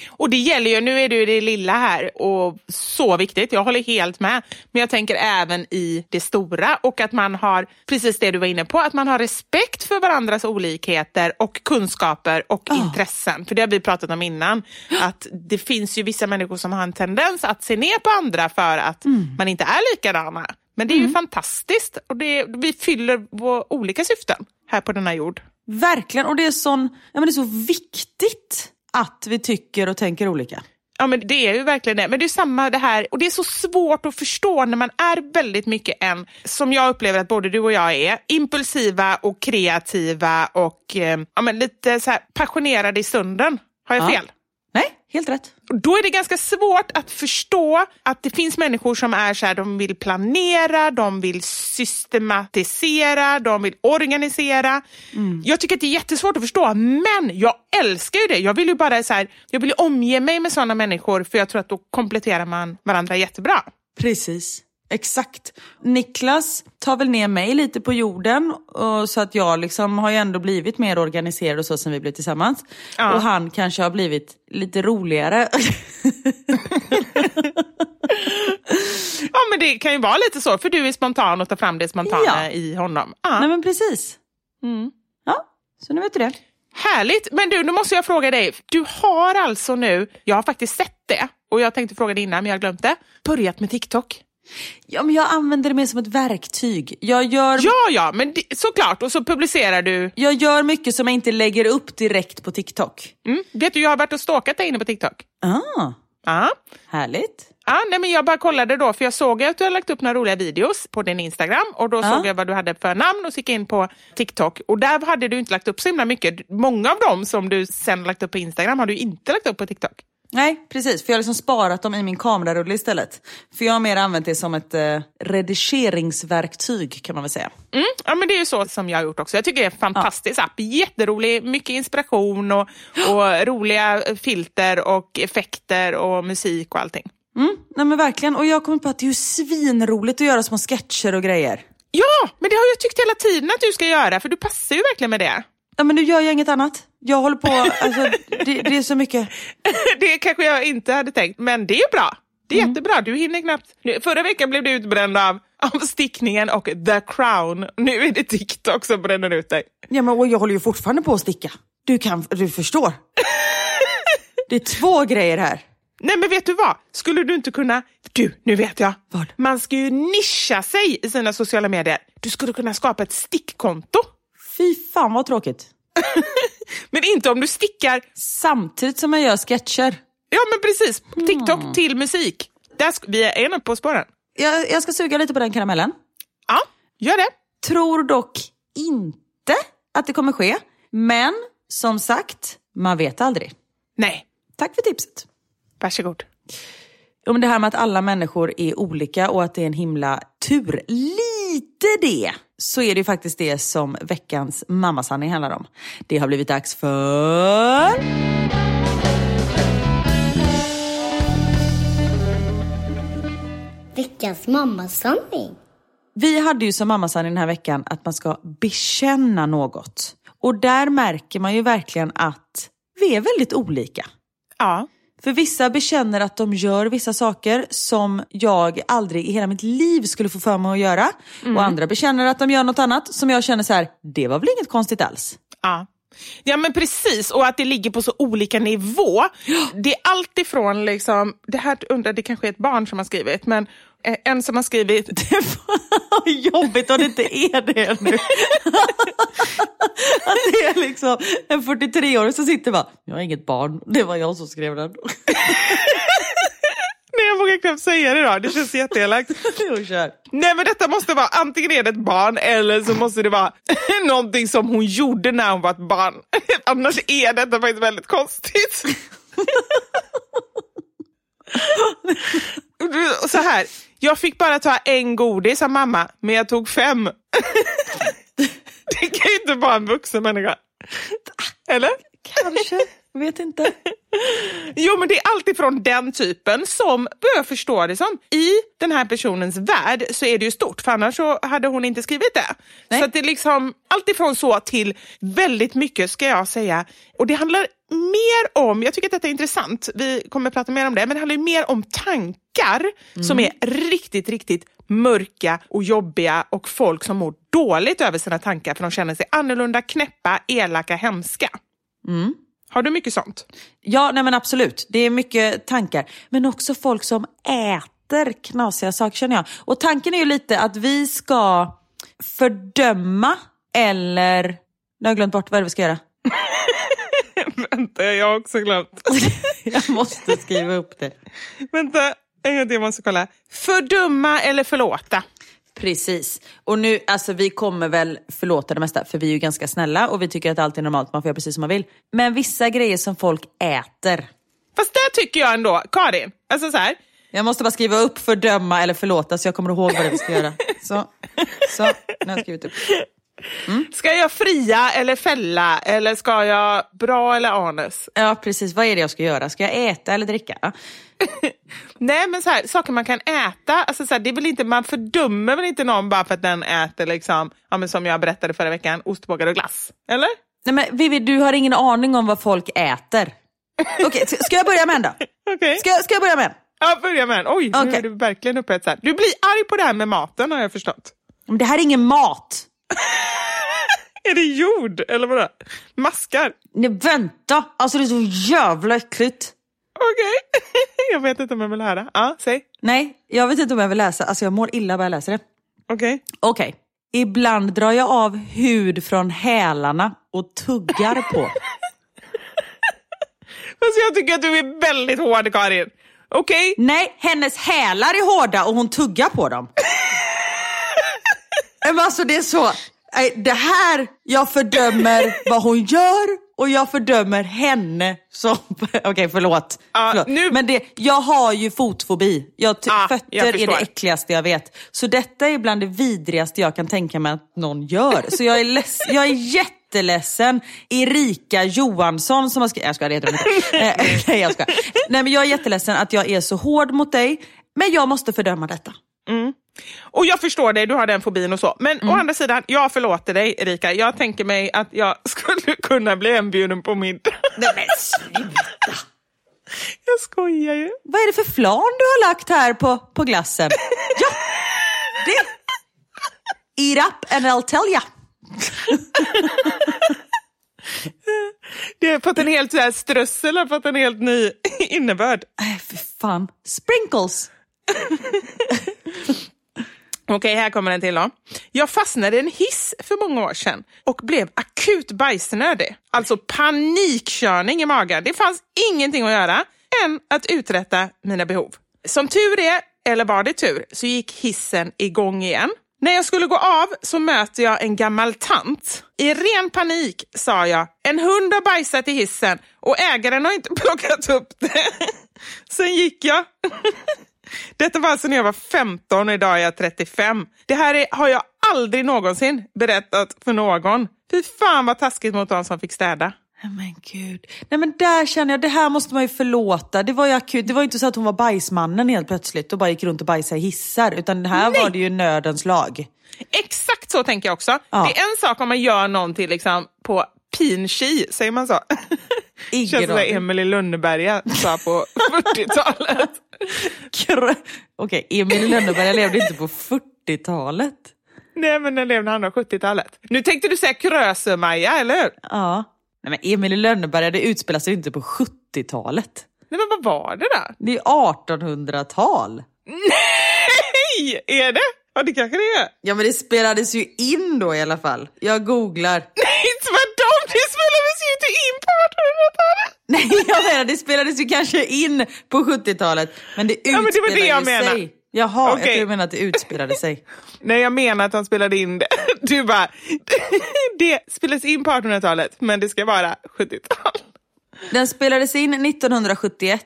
[0.08, 3.64] Och det gäller ju, nu är du i det lilla här och så viktigt, jag
[3.64, 4.42] håller helt med.
[4.72, 8.46] Men jag tänker även i det stora och att man har, precis det du var
[8.46, 13.44] inne på, att man har respekt för varandras olikheter och kunskaper och intressen.
[13.44, 14.62] För det har vi pratat om innan,
[15.00, 18.48] att det finns ju vissa människor som har en tendens att se ner på andra
[18.48, 19.04] för att
[19.38, 20.46] man inte är likadana.
[20.74, 25.14] Men det är ju fantastiskt och det, vi fyller våra olika syften här på denna
[25.14, 25.40] jord.
[25.66, 29.96] Verkligen, och det är, sån, ja, men det är så viktigt att vi tycker och
[29.96, 30.62] tänker olika.
[30.98, 32.08] Ja men det är ju verkligen det.
[32.08, 34.90] Men det är samma det här, och det är så svårt att förstå när man
[34.98, 39.42] är väldigt mycket en, som jag upplever att både du och jag är, impulsiva och
[39.42, 43.58] kreativa och eh, ja, men lite så passionerade i stunden.
[43.88, 44.08] Har jag Ja.
[44.08, 44.30] fel?
[44.76, 45.52] Nej, helt rätt.
[45.82, 49.54] Då är det ganska svårt att förstå att det finns människor som är så här,
[49.54, 54.82] de vill planera, de vill systematisera, de vill organisera.
[55.44, 58.38] Jag tycker att det är jättesvårt att förstå, men jag älskar ju det.
[58.38, 61.48] Jag vill ju bara så här, jag vill omge mig med sådana människor för jag
[61.48, 63.62] tror att då kompletterar man varandra jättebra.
[64.00, 64.62] Precis.
[64.90, 65.52] Exakt.
[65.82, 70.16] Niklas tar väl ner mig lite på jorden och så att jag liksom har ju
[70.16, 72.64] ändå blivit mer organiserad och så sen vi blev tillsammans.
[72.98, 73.14] Ja.
[73.14, 75.48] Och han kanske har blivit lite roligare.
[79.32, 81.78] Ja men det kan ju vara lite så, för du är spontan och tar fram
[81.78, 82.50] det spontana Ja.
[82.50, 83.14] i honom.
[83.22, 83.40] Ja.
[83.40, 84.18] Nej men precis.
[85.24, 85.46] Ja,
[85.86, 86.32] så nu vet du det.
[86.74, 87.28] Härligt!
[87.32, 88.54] Men du, nu måste jag fråga dig.
[88.66, 92.44] Du har alltså nu, jag har faktiskt sett det och jag tänkte fråga dig innan
[92.44, 94.22] men jag har glömt det, börjat med TikTok.
[94.86, 96.94] Ja, men jag använder det mer som ett verktyg.
[97.00, 99.02] Jag gör, Ja, ja, men det, såklart.
[99.02, 100.10] Och så publicerar du.
[100.14, 103.14] jag gör mycket som jag inte lägger upp direkt på TikTok.
[103.26, 103.42] Mm.
[103.52, 105.12] Vet du, jag har varit och stalkat dig inne på TikTok.
[105.46, 105.92] Ah,
[106.26, 106.48] Ja.
[106.88, 107.50] härligt.
[107.66, 110.00] Ja, nej, men jag bara kollade då, för jag såg att du har lagt upp
[110.00, 112.10] några roliga videos på din Instagram och då Ja.
[112.16, 114.78] såg jag vad du hade för namn och så gick jag in på TikTok och
[114.78, 116.50] där hade du inte lagt upp så himla mycket.
[116.50, 119.56] Många av dem som du sen lagt upp på Instagram har du inte lagt upp
[119.56, 119.92] på TikTok.
[120.32, 121.02] Nej, precis.
[121.02, 123.20] För jag har liksom sparat dem i min kamerarulle istället.
[123.58, 127.50] För jag har mer använt det som ett eh, redigeringsverktyg kan man väl säga.
[127.74, 129.36] Mm, ja, men det är ju så som jag har gjort också.
[129.36, 130.60] Jag tycker det är en fantastisk app.
[130.60, 132.68] Jätterolig, mycket inspiration och,
[133.08, 137.04] och roliga filter och effekter och musik och allting.
[137.36, 138.36] Mm, nej men verkligen.
[138.36, 141.60] Och jag kommit på att det är ju svinroligt att göra små sketcher och grejer.
[141.90, 144.76] Ja, men det har jag tyckt hela tiden att du ska göra, för du passar
[144.76, 145.42] ju verkligen med det.
[145.76, 146.82] Ja men nu gör jag inget annat.
[147.08, 147.48] Jag håller på,
[147.80, 149.28] alltså, det, det är så mycket.
[150.00, 152.16] det kanske jag inte hade tänkt, men det är bra.
[152.48, 153.74] Det är jättebra, du hinner knappt.
[154.04, 157.66] Förra veckan blev du utbränd av, av stickningen och the crown.
[157.76, 159.62] Nu är det TikTok som bränner ut dig.
[159.88, 161.52] Ja men jag håller ju fortfarande på att sticka.
[161.84, 162.92] Du kan, du förstår.
[164.48, 165.60] Det är två grejer här.
[166.00, 166.76] Nej men vet du vad?
[166.92, 167.82] Skulle du inte kunna...
[168.12, 168.92] Du, nu vet jag.
[169.10, 169.26] Vad?
[169.36, 171.98] Man ska ju nischa sig i sina sociala medier.
[172.20, 173.98] Du skulle kunna skapa ett stickkonto.
[174.58, 175.66] Fy fan vad tråkigt.
[176.90, 178.00] Men inte om du stickar...
[178.14, 180.02] Samtidigt som jag gör sketcher.
[180.28, 182.50] Ja men precis, TikTok till musik.
[182.78, 184.04] Där vi är ena på spåren.
[184.34, 185.92] Jag, jag ska suga lite på den karamellen.
[186.48, 186.58] Ja,
[186.98, 187.28] gör det.
[187.68, 188.38] Tror dock
[188.76, 189.54] inte
[189.94, 190.56] att det kommer ske.
[190.90, 191.34] Men
[191.68, 193.52] som sagt, man vet aldrig.
[193.96, 194.26] Nej,
[194.56, 195.26] Tack för tipset.
[195.80, 196.24] varsågod.
[197.26, 200.20] Om det här med att alla människor är olika och att det är en himla
[200.48, 200.82] tur.
[200.88, 202.32] Lite det!
[202.58, 205.66] Så är det ju faktiskt det som veckans mammasanning handlar om.
[206.06, 207.90] Det har blivit dags för...
[213.94, 215.54] Veckans mammasanning.
[216.14, 220.16] Vi hade ju som mammasanning den här veckan att man ska bekänna något.
[220.40, 224.06] Och där märker man ju verkligen att vi är väldigt olika.
[224.58, 224.88] Ja.
[225.26, 230.02] För vissa bekänner att de gör vissa saker som jag aldrig i hela mitt liv
[230.02, 231.08] skulle få för mig att göra.
[231.56, 234.38] Och andra bekänner att de gör något annat som jag känner så här, det var
[234.38, 235.38] väl inget konstigt alls.
[235.62, 235.86] ja.
[236.44, 239.24] Ja men precis, och att det ligger på så olika nivå.
[239.74, 243.04] Det är allt ifrån, liksom, det här undrar, det kanske är ett barn som har
[243.04, 243.66] skrivit, men
[244.04, 245.08] eh, en som har skrivit...
[246.26, 248.14] Jobbigt om det inte är det nu.
[250.26, 254.02] att det är liksom en 43-åring som sitter och bara, jag har inget barn, det
[254.02, 254.90] var jag som skrev den.
[257.16, 258.38] Nej, jag vågar knappt säga det då.
[258.38, 259.30] Det känns jätteelakt.
[260.32, 263.52] Nej, men detta måste vara antingen är det ett barn eller så måste det vara
[264.06, 266.14] någonting som hon gjorde när hon var ett barn.
[266.66, 268.84] Annars är detta faktiskt väldigt konstigt.
[273.28, 273.66] så här,
[273.98, 277.04] jag fick bara ta en godis av mamma, men jag tog fem.
[279.00, 280.56] det kan ju inte vara en vuxen människa.
[281.68, 281.90] Eller?
[282.22, 282.80] Kanske.
[283.16, 283.72] Vet inte.
[284.76, 288.50] Jo, men det är alltifrån den typen som, vad jag förstår det som, i
[288.80, 292.02] den här personens värld så är det ju stort, för annars så hade hon inte
[292.02, 292.54] skrivit det.
[292.90, 293.00] Nej.
[293.00, 296.84] Så det är liksom alltifrån så till väldigt mycket, ska jag säga.
[297.18, 300.72] Och det handlar mer om, jag tycker att detta är intressant, vi kommer att prata
[300.72, 302.80] mer om det, men det handlar mer om tankar
[303.14, 303.24] mm.
[303.24, 308.74] som är riktigt, riktigt mörka och jobbiga och folk som mår dåligt över sina tankar
[308.74, 311.48] för de känner sig annorlunda, knäppa, elaka, hemska.
[312.08, 312.34] Mm.
[312.70, 313.46] Har du mycket sånt?
[313.80, 314.86] Ja, nej men absolut.
[314.88, 316.10] Det är mycket tankar.
[316.30, 319.44] Men också folk som äter knasiga saker känner jag.
[319.58, 321.72] Och tanken är ju lite att vi ska
[322.38, 323.36] fördöma
[323.74, 324.42] eller...
[325.00, 325.98] Nu har jag glömt bort vad det vi ska göra.
[327.70, 329.08] Vänta, jag har också glömt.
[329.64, 331.12] jag måste skriva upp det.
[331.72, 333.26] Vänta, en till, jag måste kolla.
[333.50, 335.22] Fördöma eller förlåta?
[335.80, 336.40] Precis.
[336.64, 340.08] Och nu, alltså vi kommer väl förlåta det mesta för vi är ju ganska snälla
[340.08, 341.84] och vi tycker att allt är normalt, man får göra precis som man vill.
[342.12, 344.28] Men vissa grejer som folk äter.
[344.76, 346.94] Fast det tycker jag ändå, Karin, alltså så här.
[347.30, 350.18] Jag måste bara skriva upp fördöma eller förlåta så jag kommer ihåg vad det vi
[350.18, 350.52] ska göra.
[350.82, 351.04] Så,
[351.70, 351.92] så nu
[352.26, 352.72] har jag skrivit upp.
[353.68, 353.86] Mm.
[353.92, 358.08] Ska jag fria eller fälla eller ska jag bra eller anus?
[358.14, 359.48] Ja precis, vad är det jag ska göra?
[359.48, 360.72] Ska jag äta eller dricka?
[361.98, 364.64] Nej men så här, saker man kan äta, alltså så här, det är väl inte,
[364.64, 368.20] man fördömer väl inte någon bara för att den äter liksom, ja, men som jag
[368.20, 369.92] berättade förra veckan, ostbågar och glass?
[370.10, 370.28] Eller?
[370.66, 373.32] Nej men Vivi, du har ingen aning om vad folk äter.
[373.82, 375.10] Okej, okay, ska jag börja med en då?
[375.54, 375.76] Okay.
[375.76, 376.52] Ska, ska jag börja med en?
[376.80, 377.46] Ja, börja med en.
[377.48, 377.84] Oj, okay.
[377.84, 378.98] nu är du verkligen upphetsad.
[379.02, 381.12] Du blir arg på det här med maten har jag förstått.
[381.48, 382.66] Men det här är ingen mat.
[384.30, 385.48] är det jord eller vadå?
[385.96, 386.52] Maskar?
[386.74, 389.52] Nej vänta, alltså det är så jävla äckligt.
[389.96, 390.62] Okej, okay.
[391.12, 392.10] jag vet inte om jag vill höra.
[392.14, 392.64] Ja, säg.
[392.82, 394.24] Nej, jag vet inte om jag vill läsa.
[394.24, 395.38] Alltså jag mår illa bara jag läser det.
[395.92, 396.14] Okej.
[396.14, 396.20] Okay.
[396.40, 396.68] Okej.
[396.68, 396.80] Okay.
[397.22, 401.40] Ibland drar jag av hud från hälarna och tuggar på.
[403.80, 405.86] Fast jag tycker att du är väldigt hård Karin.
[406.28, 406.72] Okej?
[406.72, 406.84] Okay?
[406.84, 409.68] Nej, hennes hälar är hårda och hon tuggar på dem.
[411.86, 412.72] Men alltså det är så,
[413.36, 418.56] det här, jag fördömer vad hon gör och jag fördömer henne som...
[418.80, 419.78] Okej, okay, förlåt.
[419.96, 420.26] Uh, förlåt.
[420.26, 420.50] Nu...
[420.50, 422.46] Men det, jag har ju fotfobi.
[422.56, 424.76] Jag uh, fötter jag är det äckligaste jag vet.
[424.90, 428.24] Så detta är bland det vidrigaste jag kan tänka mig att någon gör.
[428.28, 430.60] Så jag är, leds, jag är jätteledsen.
[430.88, 432.86] Erika Johansson som har skrivit...
[432.86, 433.44] Jag skojar, det heter inte.
[433.76, 434.70] Eh, nej, jag skojar.
[435.08, 437.40] Nej, men jag är jätteledsen att jag är så hård mot dig.
[437.74, 438.92] Men jag måste fördöma detta.
[439.28, 439.52] Mm.
[440.00, 441.76] Och jag förstår dig, du har den fobin och så.
[441.80, 442.14] Men mm.
[442.14, 443.92] å andra sidan, jag förlåter dig Erika.
[443.92, 447.34] Jag tänker mig att jag skulle kunna bli inbjuden på middag.
[447.58, 449.00] Nej men sluta!
[450.04, 450.90] Jag skojar ju.
[451.04, 453.70] Vad är det för flan du har lagt här på, på glassen?
[454.20, 454.28] ja,
[455.26, 455.32] det...
[456.82, 458.02] Eat up and I'll tell ya.
[461.98, 465.44] Det har fått en helt så här, strössel har fått en helt ny innebörd.
[465.60, 466.48] Äh, för fan.
[466.66, 467.50] Sprinkles.
[470.28, 471.30] Okej, här kommer en till då.
[471.72, 475.96] Jag fastnade i en hiss för många år sedan och blev akut bajsnödig.
[476.10, 478.24] Alltså panikkörning i magen.
[478.24, 478.60] Det fanns
[478.92, 479.64] ingenting att göra
[480.04, 481.74] än att uträtta mina behov.
[482.08, 485.70] Som tur är, eller var det tur, så gick hissen igång igen.
[486.00, 489.04] När jag skulle gå av så möter jag en gammal tant.
[489.18, 493.70] I ren panik sa jag, en hund har bajsat i hissen och ägaren har inte
[493.76, 494.86] plockat upp det.
[495.70, 496.44] Sen gick jag.
[497.76, 500.46] Detta var alltså när jag var 15 och idag är jag 35.
[500.66, 501.42] Det här är, har jag
[501.72, 504.08] aldrig någonsin berättat för någon.
[504.30, 506.32] Fy fan vad taskigt mot de som fick städa.
[506.62, 507.46] Men gud.
[507.68, 510.02] Nej men där känner jag, det här måste man ju förlåta.
[510.02, 510.66] Det var ju akut.
[510.66, 513.26] Det var inte så att hon var bajsmannen helt plötsligt och bara gick runt och
[513.26, 514.12] bajsade i hissar.
[514.12, 514.82] Utan det här Nej.
[514.82, 516.06] var det ju nödens lag.
[516.50, 517.78] Exakt så tänker jag också.
[517.90, 518.04] Ja.
[518.08, 520.24] Det är en sak om man gör någonting liksom på
[520.58, 521.80] pinchi, säger man så?
[522.70, 526.30] Ingen Känns som Emil i Lönneberga sa på 40-talet.
[527.28, 527.54] Okej,
[527.98, 530.94] okay, Emil i Lönneberga levde inte på 40-talet.
[531.56, 533.18] Nej, men den levde på 70-talet.
[533.22, 535.30] Nu tänkte du säga Kröse-Maja, eller hur?
[535.42, 535.84] Ja.
[536.22, 539.44] Nej men Emil i Lönneberga, det utspelar sig inte på 70-talet.
[539.70, 540.74] Nej men vad var det då?
[540.78, 542.62] Det är 1800-tal.
[542.86, 544.80] Nej, är det?
[545.14, 545.88] Ja det kanske det är.
[546.00, 548.28] Ja men det spelades ju in då i alla fall.
[548.40, 549.18] Jag googlar.
[549.36, 549.64] Nej
[551.28, 552.98] ju inte in på 1800-talet.
[553.08, 556.30] Nej jag menar det spelades ju kanske in på 70-talet.
[556.56, 557.90] Men det utspelade Ja, men det var det jag menade.
[557.90, 558.12] sig.
[558.30, 558.84] Jaha, jag Okej.
[558.94, 560.24] tror du menar att det utspelade sig.
[560.60, 562.06] Nej jag menar att han spelade in det.
[562.40, 562.90] Du bara,
[563.98, 567.12] det spelades in på 1800-talet men det ska vara 70-tal.
[567.90, 569.82] Den spelades in 1971.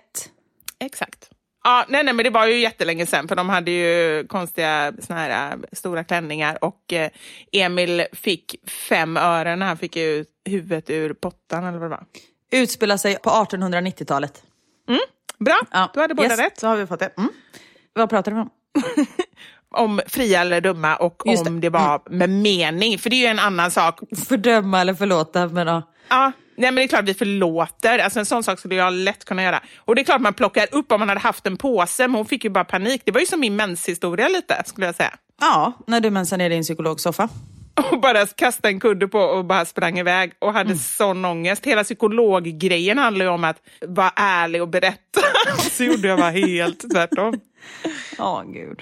[0.84, 1.28] Exakt.
[1.64, 5.20] Ja, nej, nej, men det var ju jättelänge sedan för de hade ju konstiga såna
[5.20, 7.11] här äh, stora klänningar och eh,
[7.52, 8.56] Emil fick
[8.88, 12.04] fem öre när han fick ut huvudet ur pottan eller vad det var.
[12.50, 14.42] Utspelar sig på 1890-talet.
[15.38, 15.61] Bra,
[15.94, 16.61] du hade båda yes, rätt.
[16.61, 17.11] Så har vi fått det.
[17.18, 17.30] Mm.
[17.92, 18.50] Vad pratar vi om?
[19.74, 21.61] Om fria eller dumma och Just om det.
[21.61, 24.00] det, var med mening, för det är ju en annan sak.
[24.28, 25.48] Fördöma eller förlåta.
[25.48, 25.82] Men, ja.
[26.08, 27.98] Ja, nej, men det är klart vi förlåter.
[27.98, 29.62] Alltså, en sån sak skulle jag lätt kunna göra.
[29.78, 32.26] Och det är klart man plockar upp om man hade haft en påse, men hon
[32.26, 33.02] fick ju bara panik.
[33.04, 35.14] Det var ju som min menshistoria lite, skulle jag säga.
[35.40, 37.28] ja, när du mensade ner i din psykologsoffa.
[37.90, 41.66] och bara kastade en kudde på och bara sprang iväg och hade sån ångest.
[41.66, 43.56] Hela psykologgrejen handlar ju om att
[43.86, 45.20] vara ärlig och berätta.
[45.54, 47.34] och så gjorde jag bara helt tvärtom.
[48.18, 48.80] Ja, gud.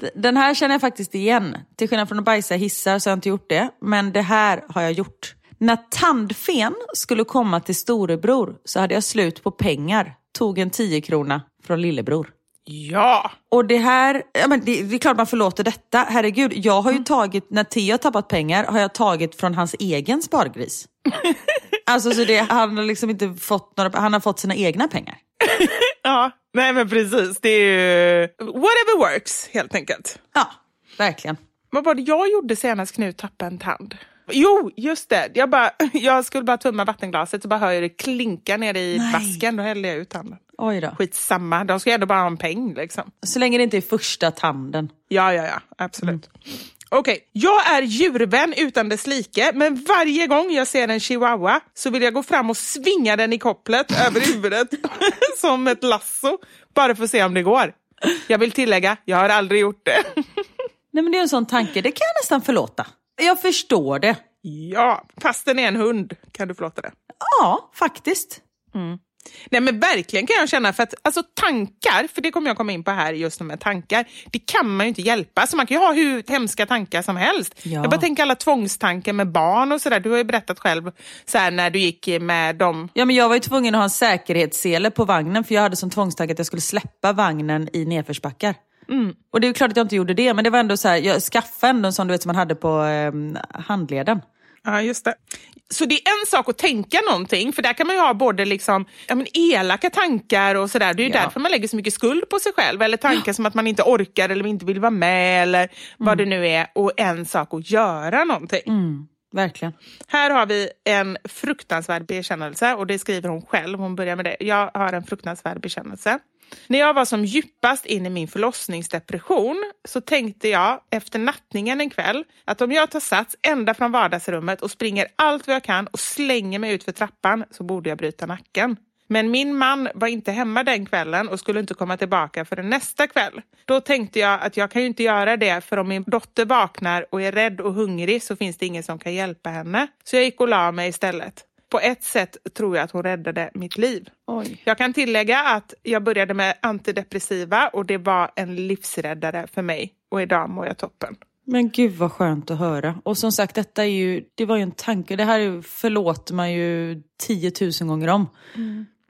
[0.00, 1.56] D- Den här känner jag faktiskt igen.
[1.76, 3.68] Till skillnad från att bajsa hissar så har jag inte gjort det.
[3.80, 5.34] Men det här har jag gjort.
[5.60, 10.14] När tandfen skulle komma till storebror så hade jag slut på pengar.
[10.38, 12.30] Tog en 10 krona från lillebror.
[12.64, 15.98] Ja, Och det här, ja, men det, det är klart man förlåter detta.
[16.08, 19.74] Herregud, jag har ju tagit, när Theo har tappat pengar har jag tagit från hans
[19.78, 20.88] egen spargris.
[21.86, 25.18] alltså så det, han har liksom inte fått några, han har fått sina egna pengar.
[26.02, 26.30] ja.
[26.54, 27.40] nej men precis.
[27.40, 30.18] Det är ju whatever works helt enkelt.
[30.34, 30.50] Ja,
[30.98, 31.36] verkligen.
[31.70, 33.94] Vad var det jag gjorde senast Knut tappade en tand?
[34.32, 35.30] Jo, just det.
[35.34, 38.98] Jag, bara, jag skulle bara tömma vattenglaset så bara hör jag det klinka ner i
[38.98, 39.12] Nej.
[39.12, 39.56] vasken.
[39.56, 40.38] Då hällde jag ut tanden.
[40.58, 40.90] Oj då.
[40.98, 43.10] Skitsamma, de ska ju ändå bara ha en peng liksom.
[43.26, 44.88] Så länge det inte är första tanden.
[45.08, 46.30] Ja, ja, ja, absolut.
[46.92, 51.90] Okej, jag är djurvän utan dess like, men varje gång jag ser en chihuahua så
[51.90, 54.68] vill jag gå fram och svinga den i kopplet över huvudet
[55.38, 56.38] som ett lasso,
[56.74, 57.72] bara för att se om det går.
[58.26, 60.02] Jag vill tillägga, jag har aldrig gjort det.
[60.92, 62.86] Nej men det är en sån tanke, det kan jag nästan förlåta.
[63.20, 64.16] Jag förstår det.
[64.72, 66.92] ja, fast den är en hund kan du förlåta det.
[67.40, 68.40] Ja, faktiskt.
[69.50, 72.72] Nej men verkligen kan jag känna för att alltså tankar, för det kommer jag komma
[72.72, 75.40] in på här just med tankar, det kan man ju inte hjälpa.
[75.40, 77.54] Alltså man kan ju ha hur hemska tankar som helst.
[77.62, 77.80] Ja.
[77.80, 80.00] Jag bara tänker alla tvångstankar med barn och sådär.
[80.00, 80.92] Du har ju berättat själv
[81.24, 82.88] så här, när du gick med dem.
[82.94, 85.76] Ja, men jag var ju tvungen att ha en säkerhetssele på vagnen för jag hade
[85.76, 88.54] som tvångstanke att jag skulle släppa vagnen i nedförsbackar.
[89.32, 90.96] Och det är klart att jag inte gjorde det, men det var ändå så här,
[90.96, 93.12] jag skaffade ändå en sån du vet som man hade på eh,
[93.62, 94.20] handleden.
[94.64, 95.14] Ja, just det.
[95.72, 98.44] Så det är en sak att tänka någonting, för där kan man ju ha både
[98.44, 100.94] liksom, ja, men elaka tankar och sådär.
[100.94, 101.22] Det är ju Ja.
[101.22, 102.82] därför man lägger så mycket skuld på sig själv.
[102.82, 105.68] Eller tankar som att man inte orkar eller inte vill vara med eller
[105.98, 106.66] vad det nu är.
[106.74, 108.62] Och en sak att göra någonting.
[109.32, 109.72] Verkligen.
[110.06, 113.78] Här har vi en fruktansvärd bekännelse och det skriver hon själv.
[113.78, 114.36] Hon börjar med det.
[114.40, 116.18] Jag har en fruktansvärd bekännelse.
[116.66, 121.90] När jag var som djupast in i min förlossningsdepression så tänkte jag efter nattningen en
[121.90, 125.86] kväll att om jag tar sats ända från vardagsrummet och springer allt vad jag kan
[125.86, 128.76] och slänger mig ut för trappan så borde jag bryta nacken.
[129.12, 133.06] Men min man var inte hemma den kvällen och skulle inte komma tillbaka förrän nästa
[133.06, 133.40] kväll.
[133.64, 137.06] Då tänkte jag att jag kan ju inte göra det för om min dotter vaknar
[137.10, 139.86] och är rädd och hungrig så finns det ingen som kan hjälpa henne.
[140.04, 141.44] Så jag gick och la mig istället.
[141.70, 144.08] På ett sätt tror jag att hon räddade mitt liv.
[144.26, 144.62] Oj.
[144.64, 149.94] Jag kan tillägga att jag började med antidepressiva och det var en livsräddare för mig.
[150.10, 151.16] Och idag mår jag toppen.
[151.44, 153.00] Men gud vad skönt att höra.
[153.04, 155.16] Och som sagt, detta är ju, det var ju en tanke.
[155.16, 158.26] Det här förlåter man ju 10 000 gånger om.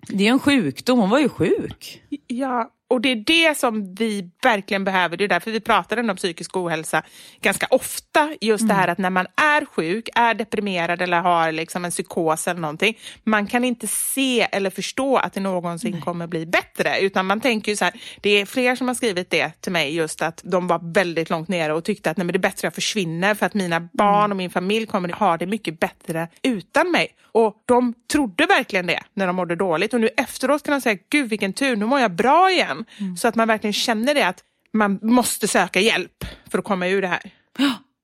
[0.08, 2.02] Det är en sjukdom, hon var ju sjuk.
[2.26, 5.16] Ja, och det är det som vi verkligen behöver.
[5.16, 7.02] Det är därför vi pratar om psykisk ohälsa
[7.40, 8.34] ganska ofta.
[8.40, 12.48] Just det här att när man är sjuk, är deprimerad eller har liksom en psykos
[12.48, 12.98] eller någonting.
[13.24, 17.00] Man kan inte se eller förstå att det någonsin kommer bli bättre.
[17.00, 19.94] Utan man tänker ju så här, det är fler som har skrivit det till mig
[19.94, 22.56] just att de var väldigt långt nere och tyckte att nej, men det är bättre
[22.56, 26.28] att jag försvinner för att mina barn och min familj kommer ha det mycket bättre
[26.42, 27.08] utan mig.
[27.32, 29.94] Och de trodde verkligen det när de mådde dåligt.
[29.94, 32.79] Och nu efteråt kan de säga, gud vilken tur, nu mår jag bra igen.
[33.16, 37.02] Så att man verkligen känner det att man måste söka hjälp för att komma ur
[37.02, 37.30] det här.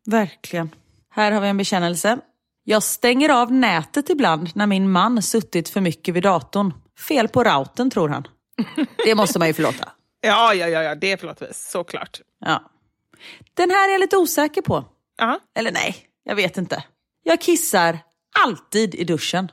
[0.07, 0.71] Verkligen.
[1.11, 2.19] Här har vi en bekännelse.
[2.65, 6.75] Jag stänger av nätet ibland när min man suttit för mycket vid datorn.
[7.09, 8.29] Fel på routern tror han.
[9.05, 9.89] Det måste man ju förlåta.
[10.21, 11.55] Ja, ja, ja, ja det förlåter vi.
[11.55, 12.21] Såklart.
[12.41, 12.71] Ja.
[13.55, 14.85] Den här är jag lite osäker på.
[15.19, 15.41] Ja.
[15.55, 16.85] Eller nej, jag vet inte.
[17.23, 17.99] Jag kissar
[18.45, 19.51] alltid i duschen.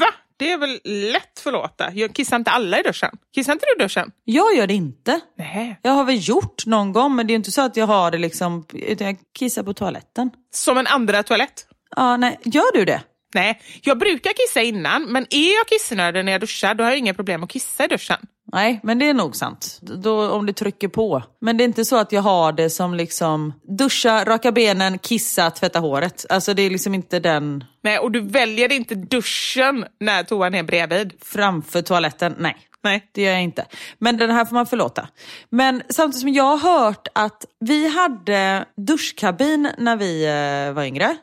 [0.00, 0.14] Va?
[0.38, 1.92] Det är väl lätt förlåta?
[1.92, 3.10] Jag kissar inte alla i duschen?
[3.34, 4.10] Kissar inte du i duschen?
[4.24, 5.20] Jag gör det inte.
[5.38, 5.80] Nej.
[5.82, 8.18] Jag har väl gjort någon gång, men det är inte så att jag har det
[8.18, 10.30] liksom, utan jag kissar på toaletten.
[10.54, 11.66] Som en andra toalett?
[11.96, 12.38] Ja, nej.
[12.44, 13.02] Gör du det?
[13.34, 16.98] Nej, jag brukar kissa innan, men är jag kissnödig när jag duschar, då har jag
[16.98, 18.18] inga problem att kissa i duschen.
[18.52, 19.78] Nej, men det är nog sant.
[19.82, 21.22] Då, om det trycker på.
[21.40, 25.50] Men det är inte så att jag har det som liksom duscha, raka benen, kissa,
[25.50, 26.26] tvätta håret.
[26.28, 30.62] Alltså det är liksom inte den Nej, och du väljer inte duschen när toan är
[30.62, 31.12] bredvid.
[31.22, 32.34] framför toaletten.
[32.38, 32.56] Nej.
[32.82, 33.08] Nej.
[33.12, 33.66] Det gör jag inte.
[33.98, 35.08] Men den här får man förlåta.
[35.50, 41.16] Men samtidigt som jag har hört att vi hade duschkabin när vi eh, var yngre.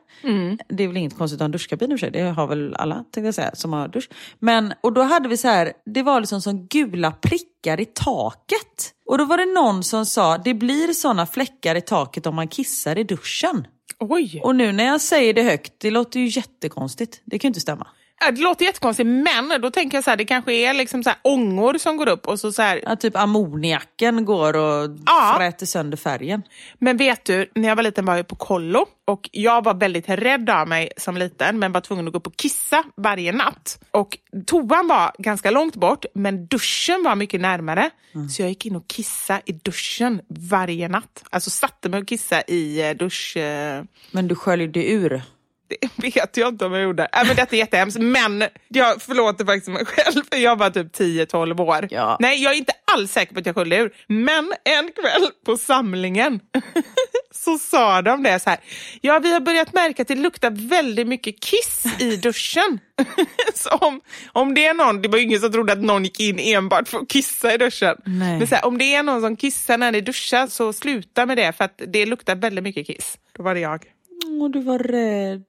[0.67, 2.11] Det är väl inget konstigt att ha en duschkabin i och för sig.
[2.11, 4.09] Det har väl alla tänkte jag säga, som har dusch.
[4.39, 8.93] Men, och då hade vi så här, det var liksom som gula prickar i taket.
[9.05, 12.47] Och då var det någon som sa, det blir sådana fläckar i taket om man
[12.47, 13.67] kissar i duschen.
[13.99, 14.41] Oj!
[14.43, 17.21] Och nu när jag säger det högt, det låter ju jättekonstigt.
[17.25, 17.87] Det kan ju inte stämma.
[18.31, 21.19] Det låter jättekonstigt, men då tänker jag så här, det kanske är liksom så här
[21.21, 25.33] ångor som går upp och så, så här, Ja, typ ammoniaken går och Ja.
[25.37, 26.41] fräter sönder färgen.
[26.79, 30.09] Men vet du, när jag var liten var jag på kollo och jag var väldigt
[30.09, 33.79] rädd av mig som liten men var tvungen att gå upp och kissa varje natt.
[33.91, 37.89] Och toan var ganska långt bort men duschen var mycket närmare.
[38.35, 41.23] Så jag gick in och kissade i duschen varje natt.
[41.29, 43.37] Alltså satte mig och kissade i eh, dusch...
[43.37, 45.21] eh, Men du sköljde ur.
[45.67, 47.03] Det vet jag inte om jag gjorde.
[47.03, 50.21] Äh, men detta är jättehemskt, men jag förlåter faktiskt mig själv.
[50.31, 51.87] för Jag var typ 10-12 år.
[51.91, 52.17] Ja.
[52.19, 53.93] Nej, jag är inte alls säker på att jag sköljde ur.
[54.07, 56.39] Men en kväll på samlingen
[57.31, 58.59] så sa de det så här.
[59.01, 62.79] Ja, vi har börjat märka att det luktar väldigt mycket kiss i duschen.
[63.53, 64.01] så om,
[64.33, 66.97] om det är någon, det var ingen som trodde att någon gick in enbart för
[66.97, 67.95] att kissa i duschen.
[68.05, 68.37] Nej.
[68.37, 71.37] Men så här, om det är någon som kissar när ni duschar så sluta med
[71.37, 73.17] det för att det luktar väldigt mycket kiss.
[73.37, 73.85] Då var det jag.
[74.25, 75.43] Åh, du var rädd.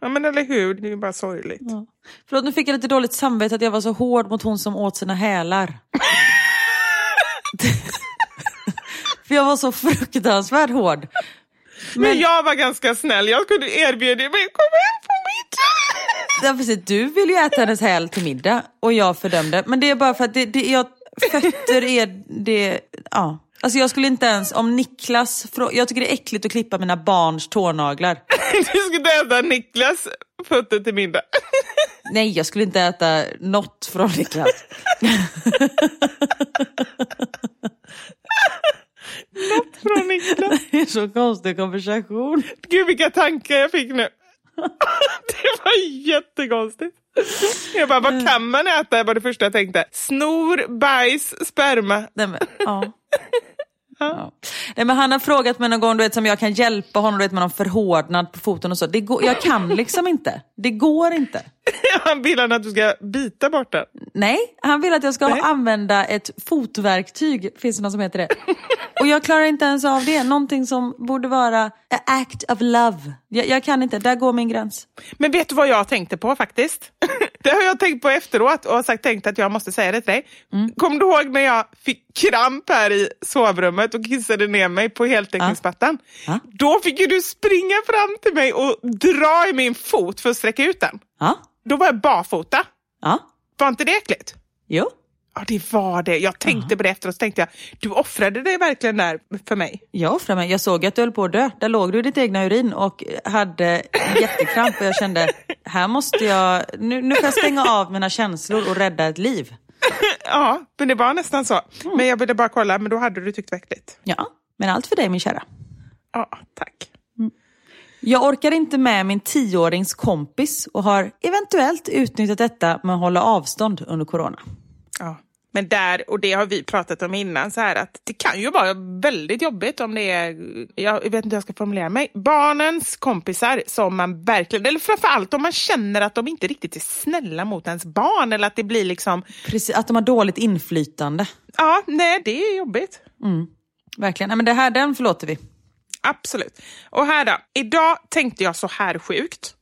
[0.00, 0.74] Ja, men eller hur?
[0.74, 1.60] Det är ju bara sorgligt.
[1.60, 1.86] Ja.
[2.28, 4.76] Förlåt, nu fick jag lite dåligt samvete att jag var så hård mot hon som
[4.76, 5.78] åt sina hälar.
[9.28, 11.06] För jag var så fruktansvärt hård.
[11.96, 13.28] Men, jag var ganska snäll.
[13.28, 15.76] Jag kunde erbjuda mig kom hem på middag.
[16.42, 19.62] Ja, precis, du ville ju äta hennes häl till middag och jag fördömde.
[19.66, 20.86] Men det är bara för att det, det, jag,
[21.30, 22.80] fötter är det...
[23.10, 23.38] Ja.
[23.60, 26.96] Alltså jag skulle inte ens, om Niklas, jag tycker det är äckligt att klippa mina
[26.96, 28.18] barns tånaglar.
[28.52, 30.08] Du skulle äta Niklas
[30.44, 31.20] fötter till middag.
[32.12, 34.64] Nej, jag skulle inte äta något från Niklas.
[39.82, 40.60] Från Niklas.
[40.70, 42.42] Det är så konstig konversation.
[42.68, 44.08] Gud vilka tankar jag fick nu.
[45.26, 46.96] Det var jättekonstigt.
[47.74, 49.04] Jag bara, vad kan man äta?
[49.04, 49.84] var det första jag tänkte.
[49.92, 52.08] Snor, bajs, sperma.
[52.14, 52.92] Nej, men, ja.
[53.98, 54.32] Ja.
[54.76, 57.18] Nej, men han har frågat mig någon gång du vet, som jag kan hjälpa honom
[57.18, 58.86] du vet, med någon förhårdnad på foten och så.
[58.86, 60.42] Det går, jag kan liksom inte.
[60.56, 61.42] Det går inte.
[62.04, 63.84] Han vill han att du ska bita bort den.
[64.14, 65.40] Nej, han vill att jag ska Nej.
[65.44, 68.28] använda ett fotverktyg, finns det något som heter det.
[69.00, 70.22] Och jag klarar inte ens av det.
[70.22, 73.12] Någonting som borde vara a act of love.
[73.28, 74.86] Jag, jag kan inte, där går min gräns.
[75.18, 76.92] Men vet du vad jag tänkte på faktiskt?
[77.40, 80.00] Det har jag tänkt på efteråt och har sagt, tänkt att jag måste säga det
[80.00, 80.26] till dig.
[80.52, 80.70] Mm.
[80.76, 85.04] Kommer du ihåg när jag fick kramp här i sovrummet och kissade ner mig på
[85.04, 85.98] heltäckningsmattan?
[86.26, 86.38] Ja.
[86.44, 90.36] Då fick ju du springa fram till mig och dra i min fot för att
[90.36, 90.98] sträcka ut den.
[91.20, 92.58] Ja, Då var jag barfota.
[93.02, 93.18] ja,
[93.58, 94.34] Var inte det äckligt?
[94.68, 94.90] jo.
[95.38, 96.18] Ja, det var det.
[96.18, 97.48] Jag tänkte på det efteråt och tänkte jag,
[97.80, 99.82] du offrade dig verkligen där för mig.
[99.90, 100.50] Jag offrar mig.
[100.50, 101.50] Jag såg att du höll på att dö.
[101.60, 103.82] Där låg du i ditt egna urin och hade
[104.20, 104.80] jättekramp.
[104.80, 105.28] Och jag kände,
[105.64, 106.64] här måste jag...
[106.78, 109.54] Nu, nu får jag stänga av mina känslor och rädda ett liv.
[110.24, 111.60] Ja, men det var nästan så.
[111.96, 113.98] Men jag ville bara kolla, men då hade du tyckt det var äckligt.
[114.04, 114.26] Ja,
[114.58, 115.42] men allt för dig min kära.
[116.12, 116.90] Ja, tack.
[118.08, 123.22] Jag orkar inte med min tioårings kompis och har eventuellt utnyttjat detta med att hålla
[123.22, 124.38] avstånd under corona.
[124.98, 125.16] Ja.
[125.52, 128.50] Men där, och det har vi pratat om innan, så här att det kan ju
[128.50, 130.36] vara väldigt jobbigt om det är,
[130.74, 135.34] jag vet inte hur jag ska formulera mig, barnens kompisar som man verkligen, eller framförallt
[135.34, 138.64] om man känner att de inte riktigt är snälla mot ens barn eller att det
[138.64, 141.26] blir liksom, Precis, att de har dåligt inflytande.
[141.56, 143.00] ja, nej, det är jobbigt.
[143.98, 144.28] Verkligen.
[144.28, 145.38] Nej, men det här, den förlåter vi.
[146.08, 146.60] Absolut.
[146.90, 149.54] Och här då, idag tänkte jag så här sjukt.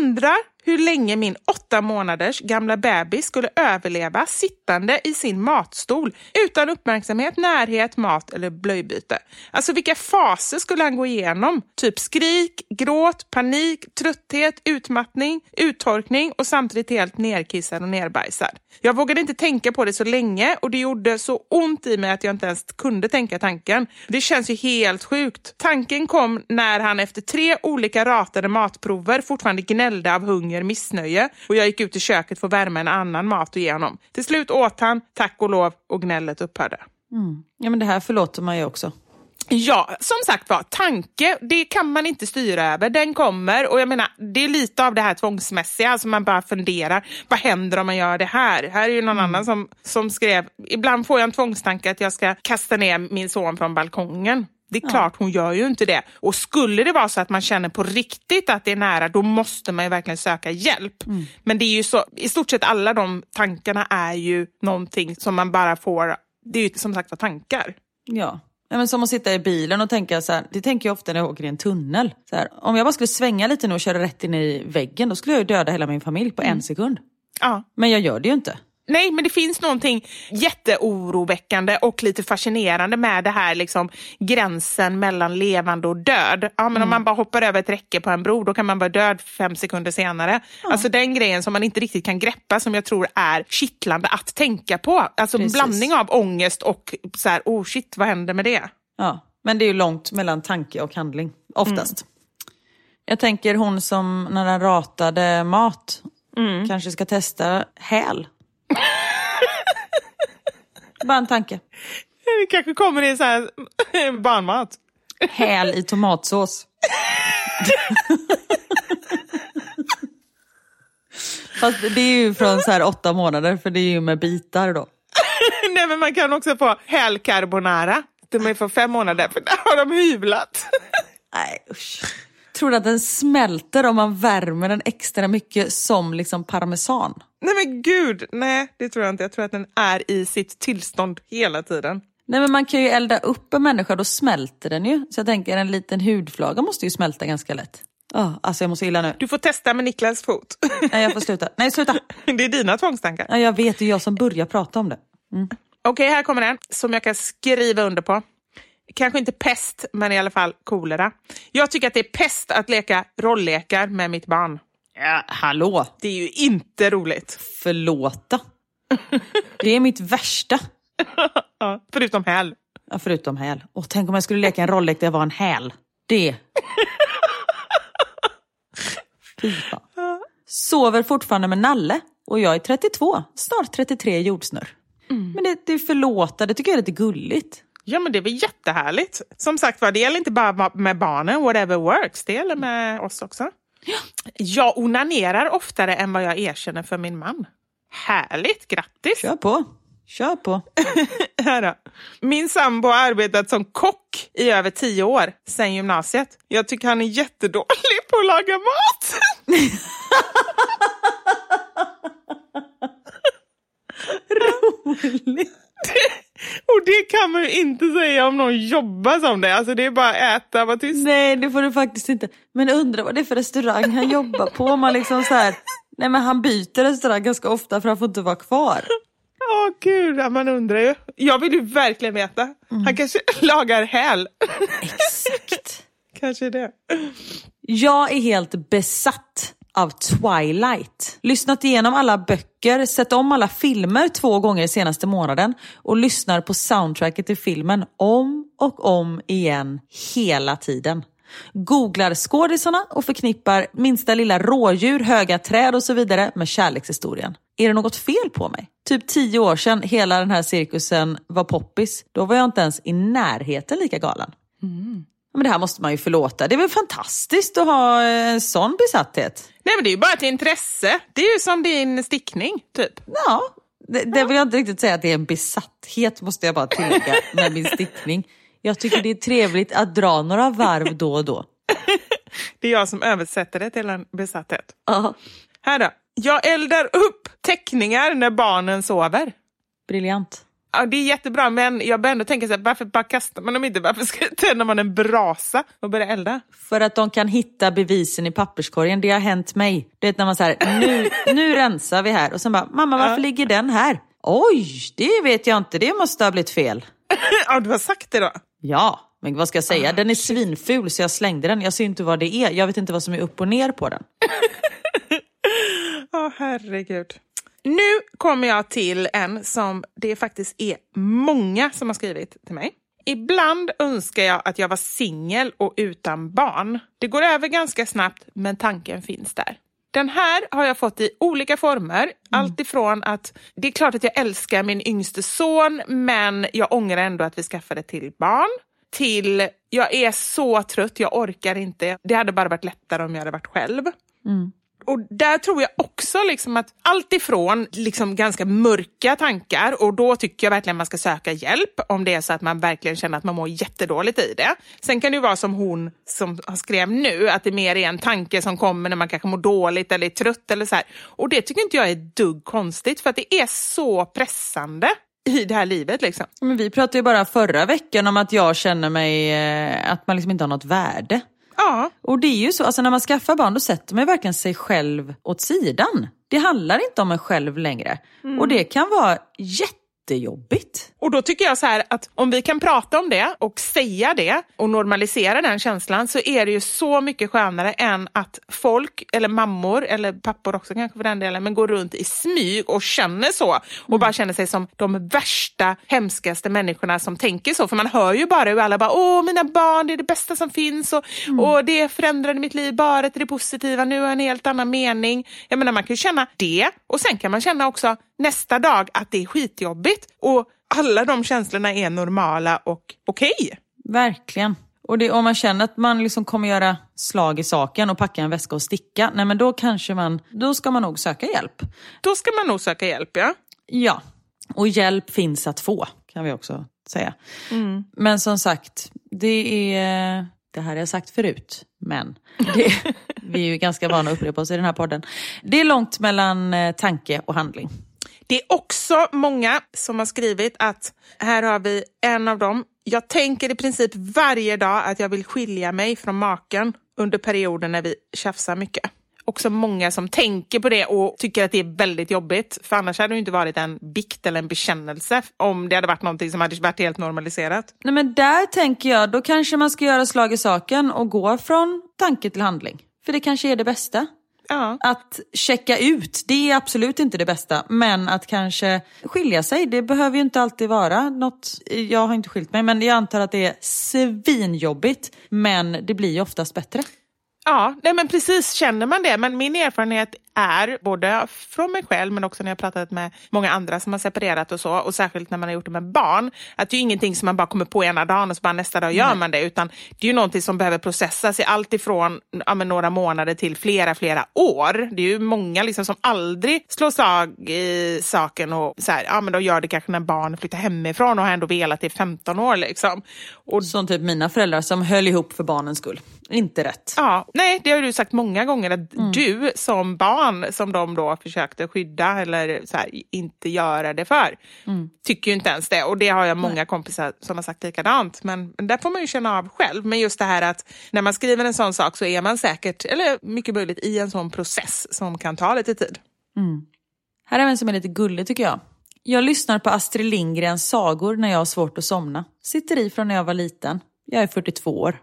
[0.00, 6.70] Undrar hur länge min åtta månaders gamla bebis skulle överleva sittande i sin matstol utan
[6.70, 9.18] uppmärksamhet, närhet, mat eller blöjbyte.
[9.50, 11.62] Alltså vilka faser skulle han gå igenom?
[11.80, 18.58] Typ skrik, gråt, panik, trötthet, utmattning, uttorkning och samtidigt helt nerkissad och nerbajsad.
[18.80, 22.10] Jag vågade inte tänka på det så länge och det gjorde så ont i mig
[22.10, 23.86] att jag inte ens kunde tänka tanken.
[24.08, 25.54] Det känns ju helt sjukt.
[25.56, 31.56] Tanken kom när han efter tre olika ratade matprover fortfarande gnällde av hunger, missnöje och
[31.56, 33.98] jag gick ut i köket för att värma en annan mat och ge honom.
[34.12, 36.76] Till slut åt han, tack och lov, och gnället upphörde.
[37.58, 38.92] Ja men det här förlåter man ju också.
[39.52, 42.90] Ja, som sagt var, tanke, det kan man inte styra över.
[42.90, 46.42] Den kommer och jag menar, det är lite av det här tvångsmässiga, alltså man bara
[46.42, 48.68] funderar, vad händer om man gör det här?
[48.68, 52.12] Här är ju någon annan som, som skrev, ibland får jag en tvångstanke att jag
[52.12, 54.46] ska kasta ner min son från balkongen.
[54.70, 56.02] Det är klart, hon gör ju inte det.
[56.14, 59.22] Och skulle det vara så att man känner på riktigt att det är nära, då
[59.22, 61.04] måste man ju verkligen söka hjälp.
[61.42, 65.34] Men det är ju så, i stort sett alla de tankarna är ju någonting som
[65.34, 67.74] man bara får, det är ju som sagt var tankar.
[68.04, 68.40] Ja.
[68.70, 71.20] Men som att sitta i bilen och tänka så här, det tänker jag ofta när
[71.20, 72.14] jag åker i en tunnel.
[72.30, 75.08] Så här, om jag bara skulle svänga lite nu och köra rätt in i väggen,
[75.08, 76.98] då skulle jag ju döda hela min familj på en sekund.
[77.40, 77.62] Ja.
[77.76, 78.58] Men jag gör det ju inte.
[78.90, 83.88] Nej, men det finns någonting jätteoroväckande och lite fascinerande med det här liksom,
[84.18, 86.50] gränsen mellan levande och död.
[86.56, 88.78] Ja, men Om man bara hoppar över ett räcke på en bro, då kan man
[88.78, 90.40] vara död fem sekunder senare.
[90.62, 94.34] Alltså den grejen som man inte riktigt kan greppa, som jag tror är kittlande att
[94.34, 95.08] tänka på.
[95.16, 95.52] Alltså en Precis.
[95.52, 98.62] blandning av ångest och så här, oh shit, vad händer med det?
[98.98, 99.20] Ja.
[99.44, 102.04] Men det är ju långt mellan tanke och handling, oftast.
[103.04, 106.02] Jag tänker hon som när den ratade mat
[106.68, 108.26] kanske ska testa häl.
[111.04, 111.60] Bara en tanke.
[112.40, 113.50] Det kanske kommer i så här
[114.20, 114.68] barnmat.
[115.30, 116.66] Häl i tomatsås.
[121.60, 124.74] Fast det är ju från så här åtta månader för det är ju med bitar
[124.74, 124.86] då.
[125.74, 128.02] Nej, men man kan också få häl carbonara.
[128.28, 130.66] De är för fem månader, för där har de hyvlat.
[131.34, 132.02] Nej usch.
[132.52, 137.22] Tror du att den smälter om man värmer den extra mycket som liksom parmesan?
[137.40, 139.24] Nej men gud, nej det tror jag inte.
[139.24, 142.00] Jag tror att den är i sitt tillstånd hela tiden.
[142.26, 145.06] Nej men man kan ju elda upp en människa, då smälter den ju.
[145.10, 147.82] Så jag tänker en liten hudflaga måste ju smälta ganska lätt.
[148.14, 149.14] Oh, alltså jag mår så illa nu.
[149.18, 150.58] Du får testa med Niklas fot.
[150.92, 151.48] Nej jag får sluta.
[151.56, 151.92] Nej sluta.
[152.24, 153.26] Det är dina tvångstankar.
[153.28, 154.98] Ja, jag vet, det är jag som börjar prata om det.
[155.84, 158.22] Okej, här kommer den som jag kan skriva under på.
[158.94, 161.12] Kanske inte pest, men i alla fall kolera.
[161.52, 164.58] Jag tycker att det är pest att leka rolllekar med mitt barn.
[165.02, 165.86] Ja, hallå.
[166.00, 167.32] Det är ju inte roligt.
[167.62, 168.40] Förlåta.
[169.58, 170.58] Det är mitt värsta.
[171.62, 172.54] Ja, förutom häl.
[172.90, 173.64] Ja, förutom häl.
[173.72, 175.72] Och tänk om jag skulle leka en rolllek där jag var en häl.
[176.06, 176.34] Det.
[179.40, 179.80] Fy fan.
[180.46, 184.68] Sover fortfarande med Nalle och jag är 32, snart 33 jordsnurr.
[185.34, 187.62] Men det, det är förlåta, det tycker jag är lite gulligt.
[187.84, 189.22] Ja, men det är väl jättehärligt.
[189.36, 192.24] Som sagt var, det gäller inte bara med barnen, whatever works.
[192.24, 193.50] Det gäller med oss också.
[194.34, 197.46] Jag onanerar oftare än vad jag erkänner för min man.
[197.90, 199.22] Härligt, grattis!
[199.22, 199.64] Kör på.
[200.06, 200.60] Kör på.
[201.42, 201.74] Här då.
[202.20, 206.38] Min sambo har arbetat som kock i över tio år, sedan gymnasiet.
[206.48, 207.66] Jag tycker han är jättedålig
[208.10, 209.18] på att laga mat.
[216.66, 219.54] Och det kan man ju inte säga om någon jobbar som det.
[219.54, 221.04] Alltså det är bara att äta, vara tyst.
[221.04, 222.28] Nej, det får du faktiskt inte.
[222.54, 224.76] Men undra vad det är för restaurang han jobbar på.
[224.76, 225.54] Man liksom så här,
[225.98, 228.80] nej men han byter restaurang ganska ofta för han får inte vara kvar.
[229.52, 230.94] Åh gud, ja, man undrar ju.
[231.16, 232.48] Jag vill ju verkligen veta.
[232.68, 234.28] Han kanske lagar häl.
[234.82, 235.82] Exakt.
[236.20, 236.70] kanske det.
[237.60, 241.18] Jag är helt besatt av Twilight.
[241.22, 246.54] Lyssnat igenom alla böcker, sett om alla filmer två gånger senaste månaden och lyssnar på
[246.54, 249.80] soundtracket till filmen om och om igen
[250.14, 251.04] hela tiden.
[251.52, 257.36] Googlar skådisarna och förknippar minsta lilla rådjur, höga träd och så vidare med kärlekshistorien.
[257.56, 258.68] Är det något fel på mig?
[258.88, 262.04] Typ tio år sedan hela den här cirkusen var poppis.
[262.12, 264.30] Då var jag inte ens i närheten lika galen.
[264.62, 265.04] Mm.
[265.40, 266.48] Men det här måste man ju förlåta.
[266.48, 269.48] Det är väl fantastiskt att ha en sån besatthet?
[269.64, 271.00] Nej men det är ju bara ett intresse.
[271.12, 273.00] Det är ju som din stickning, typ.
[273.26, 273.42] Ja,
[273.88, 276.66] det, det vill jag inte riktigt säga att det är en besatthet måste jag bara
[276.66, 278.26] tillägga med min stickning.
[278.62, 281.44] Jag tycker det är trevligt att dra några varv då och då.
[282.58, 284.64] Det är jag som översätter det till en besatthet.
[284.86, 285.14] Ja,
[285.62, 285.90] Här då.
[286.14, 289.32] Jag eldar upp teckningar när barnen sover.
[289.88, 290.44] briljant.
[290.72, 293.54] Ja, det är jättebra, men jag börjar ändå tänka så här, varför bara kastar man
[293.54, 293.80] dem inte?
[293.80, 296.40] Varför ska, tänder man en brasa och börjar elda?
[296.68, 299.00] För att de kan hitta bevisen i papperskorgen.
[299.00, 299.88] Det har hänt mig.
[299.98, 302.32] Det är när man säger nu, nu rensar vi här.
[302.32, 303.18] Och sen bara, mamma varför ja.
[303.18, 304.00] ligger den här?
[304.22, 305.78] Oj, det vet jag inte.
[305.78, 306.84] Det måste ha blivit fel.
[307.46, 308.30] ja, du har sagt det då?
[308.60, 309.92] Ja, men vad ska jag säga?
[309.92, 311.60] Den är svinful så jag slängde den.
[311.60, 312.50] Jag ser inte vad det är.
[312.50, 314.02] Jag vet inte vad som är upp och ner på den.
[316.12, 317.06] Ja, oh, herregud.
[317.64, 322.72] Nu kommer jag till en som det faktiskt är många som har skrivit till mig.
[323.06, 326.78] Ibland önskar jag att jag var singel och utan barn.
[326.98, 329.58] Det går över ganska snabbt, men tanken finns där.
[329.90, 332.02] Den här har jag fått i olika former.
[332.02, 332.12] Mm.
[332.30, 337.02] Allt ifrån att det är klart att jag älskar min yngste son, men jag ångrar
[337.02, 338.48] ändå att vi skaffade till barn.
[338.90, 341.98] Till jag är så trött, jag orkar inte.
[342.02, 343.84] Det hade bara varit lättare om jag hade varit själv.
[344.26, 344.52] Mm.
[344.84, 350.16] Och där tror jag också liksom att allt ifrån liksom ganska mörka tankar och då
[350.16, 353.18] tycker jag verkligen man ska söka hjälp om det är så att man verkligen känner
[353.18, 354.54] att man mår jättedåligt i det.
[354.80, 357.98] Sen kan det ju vara som hon som skrev nu, att det mer är en
[357.98, 360.84] tanke som kommer när man kanske mår dåligt eller är trött eller så här.
[361.00, 364.88] Och det tycker inte jag är dugg konstigt för att det är så pressande
[365.28, 366.02] i det här livet.
[366.02, 366.26] Liksom.
[366.40, 370.16] Men vi pratade ju bara förra veckan om att jag känner mig, eh, att man
[370.16, 371.20] liksom inte har något värde.
[371.60, 371.90] Ja.
[372.02, 374.54] Och det är ju så, alltså när man skaffar barn då sätter man verkligen sig
[374.54, 376.06] själv åt sidan.
[376.28, 377.98] Det handlar inte om en själv längre.
[378.24, 378.38] Mm.
[378.38, 379.79] Och det kan vara jätte
[380.10, 380.92] jättejobbigt.
[380.98, 384.14] Och då tycker jag så här att om vi kan prata om det och säga
[384.14, 389.02] det och normalisera den känslan så är det ju så mycket skönare än att folk,
[389.12, 392.82] eller mammor, eller pappor också kanske för den delen, men går runt i smyg och
[392.82, 394.00] känner så och mm.
[394.00, 397.68] bara känner sig som de värsta, hemskaste människorna som tänker så.
[397.68, 400.36] För man hör ju bara hur alla bara, åh mina barn, det är det bästa
[400.36, 401.40] som finns och, mm.
[401.40, 404.70] och det förändrade mitt liv bara till det positiva, nu har jag en helt annan
[404.70, 405.26] mening.
[405.48, 408.88] Jag menar man kan ju känna det och sen kan man känna också nästa dag
[408.94, 413.32] att det är skitjobbigt och alla de känslorna är normala och okej.
[413.38, 413.56] Okay.
[413.84, 414.56] Verkligen.
[414.82, 418.22] Och det, om man känner att man liksom kommer göra slag i saken och packa
[418.22, 421.62] en väska och sticka, nej men då kanske man, då ska man nog söka hjälp.
[422.00, 423.34] Då ska man nog söka hjälp ja.
[423.66, 424.02] Ja,
[424.54, 427.14] och hjälp finns att få kan vi också säga.
[427.50, 427.84] Mm.
[427.96, 432.18] Men som sagt, det är, det här har jag sagt förut, men
[432.54, 432.72] det,
[433.22, 435.02] vi är ju ganska vana att upprepa oss i den här podden.
[435.42, 437.70] Det är långt mellan eh, tanke och handling.
[438.30, 442.64] Det är också många som har skrivit att här har vi en av dem.
[442.84, 447.72] Jag tänker i princip varje dag att jag vill skilja mig från maken under perioden
[447.72, 448.90] när vi tjafsar mycket.
[449.24, 452.58] Också många som tänker på det och tycker att det är väldigt jobbigt.
[452.62, 456.02] För annars hade det inte varit en bikt eller en bekännelse om det hade varit
[456.02, 457.74] någonting som hade varit helt normaliserat.
[457.84, 461.38] Nej men där tänker jag, då kanske man ska göra slag i saken och gå
[461.38, 462.82] från tanke till handling.
[463.06, 464.06] För det kanske är det bästa.
[464.52, 464.78] Ja.
[464.80, 467.64] Att checka ut, det är absolut inte det bästa.
[467.68, 471.58] Men att kanske skilja sig, det behöver ju inte alltid vara något.
[471.88, 475.16] Jag har inte skilt mig, men jag antar att det är svinjobbigt.
[475.28, 476.82] Men det blir ju oftast bättre.
[477.44, 479.16] Ja, nej men precis känner man det.
[479.16, 483.50] Men min erfarenhet är, både från mig själv men också när jag pratat med många
[483.50, 486.30] andra som har separerat och så, och särskilt när man har gjort det med barn,
[486.56, 488.80] att det är ingenting som man bara kommer på ena dagen och så bara nästa
[488.80, 489.16] dag gör nej.
[489.16, 492.90] man det, utan det är ju någonting som behöver processas i allt ifrån ja, några
[492.90, 494.88] månader till flera, flera år.
[494.92, 499.20] Det är ju många liksom som aldrig slår slag i saken och så här, ja
[499.20, 502.38] men då gör det kanske när barn flyttar hemifrån och har ändå velat i 15
[502.38, 502.56] år.
[502.56, 503.02] Liksom.
[503.46, 503.64] Och...
[503.64, 506.00] Som typ mina föräldrar som höll ihop för barnens skull.
[506.30, 506.94] Inte rätt.
[506.96, 509.12] Ja, nej, det har du sagt många gånger att mm.
[509.12, 514.36] du som barn som de då försökte skydda eller så här, inte göra det för,
[514.66, 514.90] mm.
[515.06, 515.84] tycker ju inte ens det.
[515.84, 516.66] Och det har jag många nej.
[516.66, 518.24] kompisar som har sagt likadant.
[518.24, 519.86] Men, men där får man ju känna av själv.
[519.86, 522.84] Men just det här att när man skriver en sån sak så är man säkert,
[522.84, 525.98] eller mycket möjligt, i en sån process som kan ta lite tid.
[526.36, 526.66] Mm.
[527.26, 528.60] Här är en som är lite gullig tycker jag.
[529.02, 532.24] Jag lyssnar på Astrid Lindgrens sagor när jag har svårt att somna.
[532.42, 533.80] Sitter i från när jag var liten.
[534.04, 534.98] Jag är 42 år.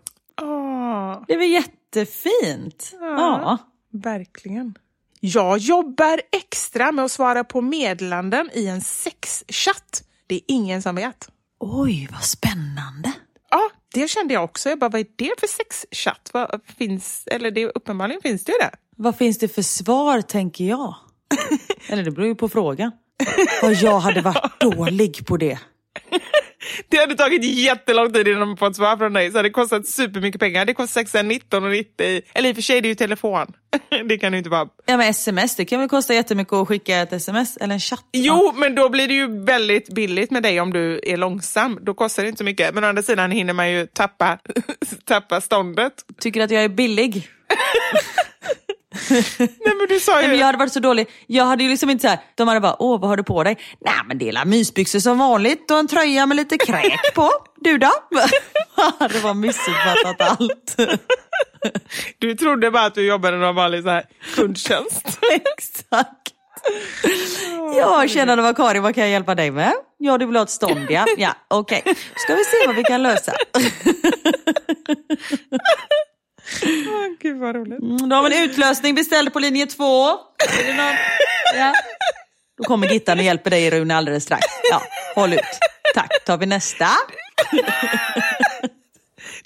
[1.27, 2.91] Det är väl jättefint?
[2.93, 3.57] Ja, ja.
[3.91, 4.77] Verkligen.
[5.19, 10.03] Jag jobbar extra med att svara på meddelanden i en sexchatt.
[10.27, 11.29] Det är ingen som vet.
[11.59, 13.13] Oj, vad spännande.
[13.49, 14.69] Ja, det kände jag också.
[14.69, 16.29] Jag bara, vad är det för sexchatt?
[16.33, 18.71] Vad finns, eller det, uppenbarligen finns det ju det.
[18.95, 20.95] Vad finns det för svar, tänker jag?
[21.89, 22.91] eller det beror ju på frågan.
[23.61, 25.59] Vad jag hade varit dålig på det.
[26.89, 29.31] Det hade tagit jättelång tid innan man fått svar från dig.
[29.31, 30.65] Så det kostat supermycket pengar.
[30.65, 32.21] Det kostar 619,90.
[32.33, 33.47] Eller i och för sig, det är ju telefon.
[34.09, 34.67] det kan ju inte vara...
[34.85, 38.05] Ja men sms, det kan väl kosta jättemycket att skicka ett sms eller en chatt?
[38.11, 41.79] Jo, men då blir det ju väldigt billigt med dig om du är långsam.
[41.81, 42.73] Då kostar det inte så mycket.
[42.73, 44.37] Men å andra sidan hinner man ju tappa,
[45.05, 45.93] tappa ståndet.
[46.19, 47.27] Tycker att jag är billig?
[49.39, 50.29] Nej men du sa Nej, ju...
[50.29, 51.09] men jag hade varit så dålig.
[51.27, 53.43] Jag hade ju liksom inte så här, de hade bara, åh vad har du på
[53.43, 53.57] dig?
[53.81, 57.29] Nej men det är mysbyxor som vanligt och en tröja med lite kräk på.
[57.55, 57.91] Du då?
[59.09, 60.75] det var missuppfattat allt.
[62.19, 64.05] Du trodde bara att du jobbade någon vanlig så här
[64.35, 65.19] kundtjänst.
[65.31, 66.33] Exakt.
[67.75, 69.73] Ja, tjena det var Karin, vad kan jag hjälpa dig med?
[69.97, 71.05] Ja, du vill ha ett stånd ja.
[71.17, 71.83] Ja, okej.
[72.15, 73.33] Ska vi se vad vi kan lösa.
[76.63, 77.79] Åh, Gud vad roligt.
[77.81, 80.07] Mm, Då har vi en utlösning beställd på linje två.
[81.55, 81.73] Ja.
[82.57, 84.45] Då kommer Gittan och hjälper dig Rune alldeles strax.
[84.71, 84.81] Ja,
[85.15, 85.39] håll ut.
[85.93, 86.87] Tack, tar vi nästa.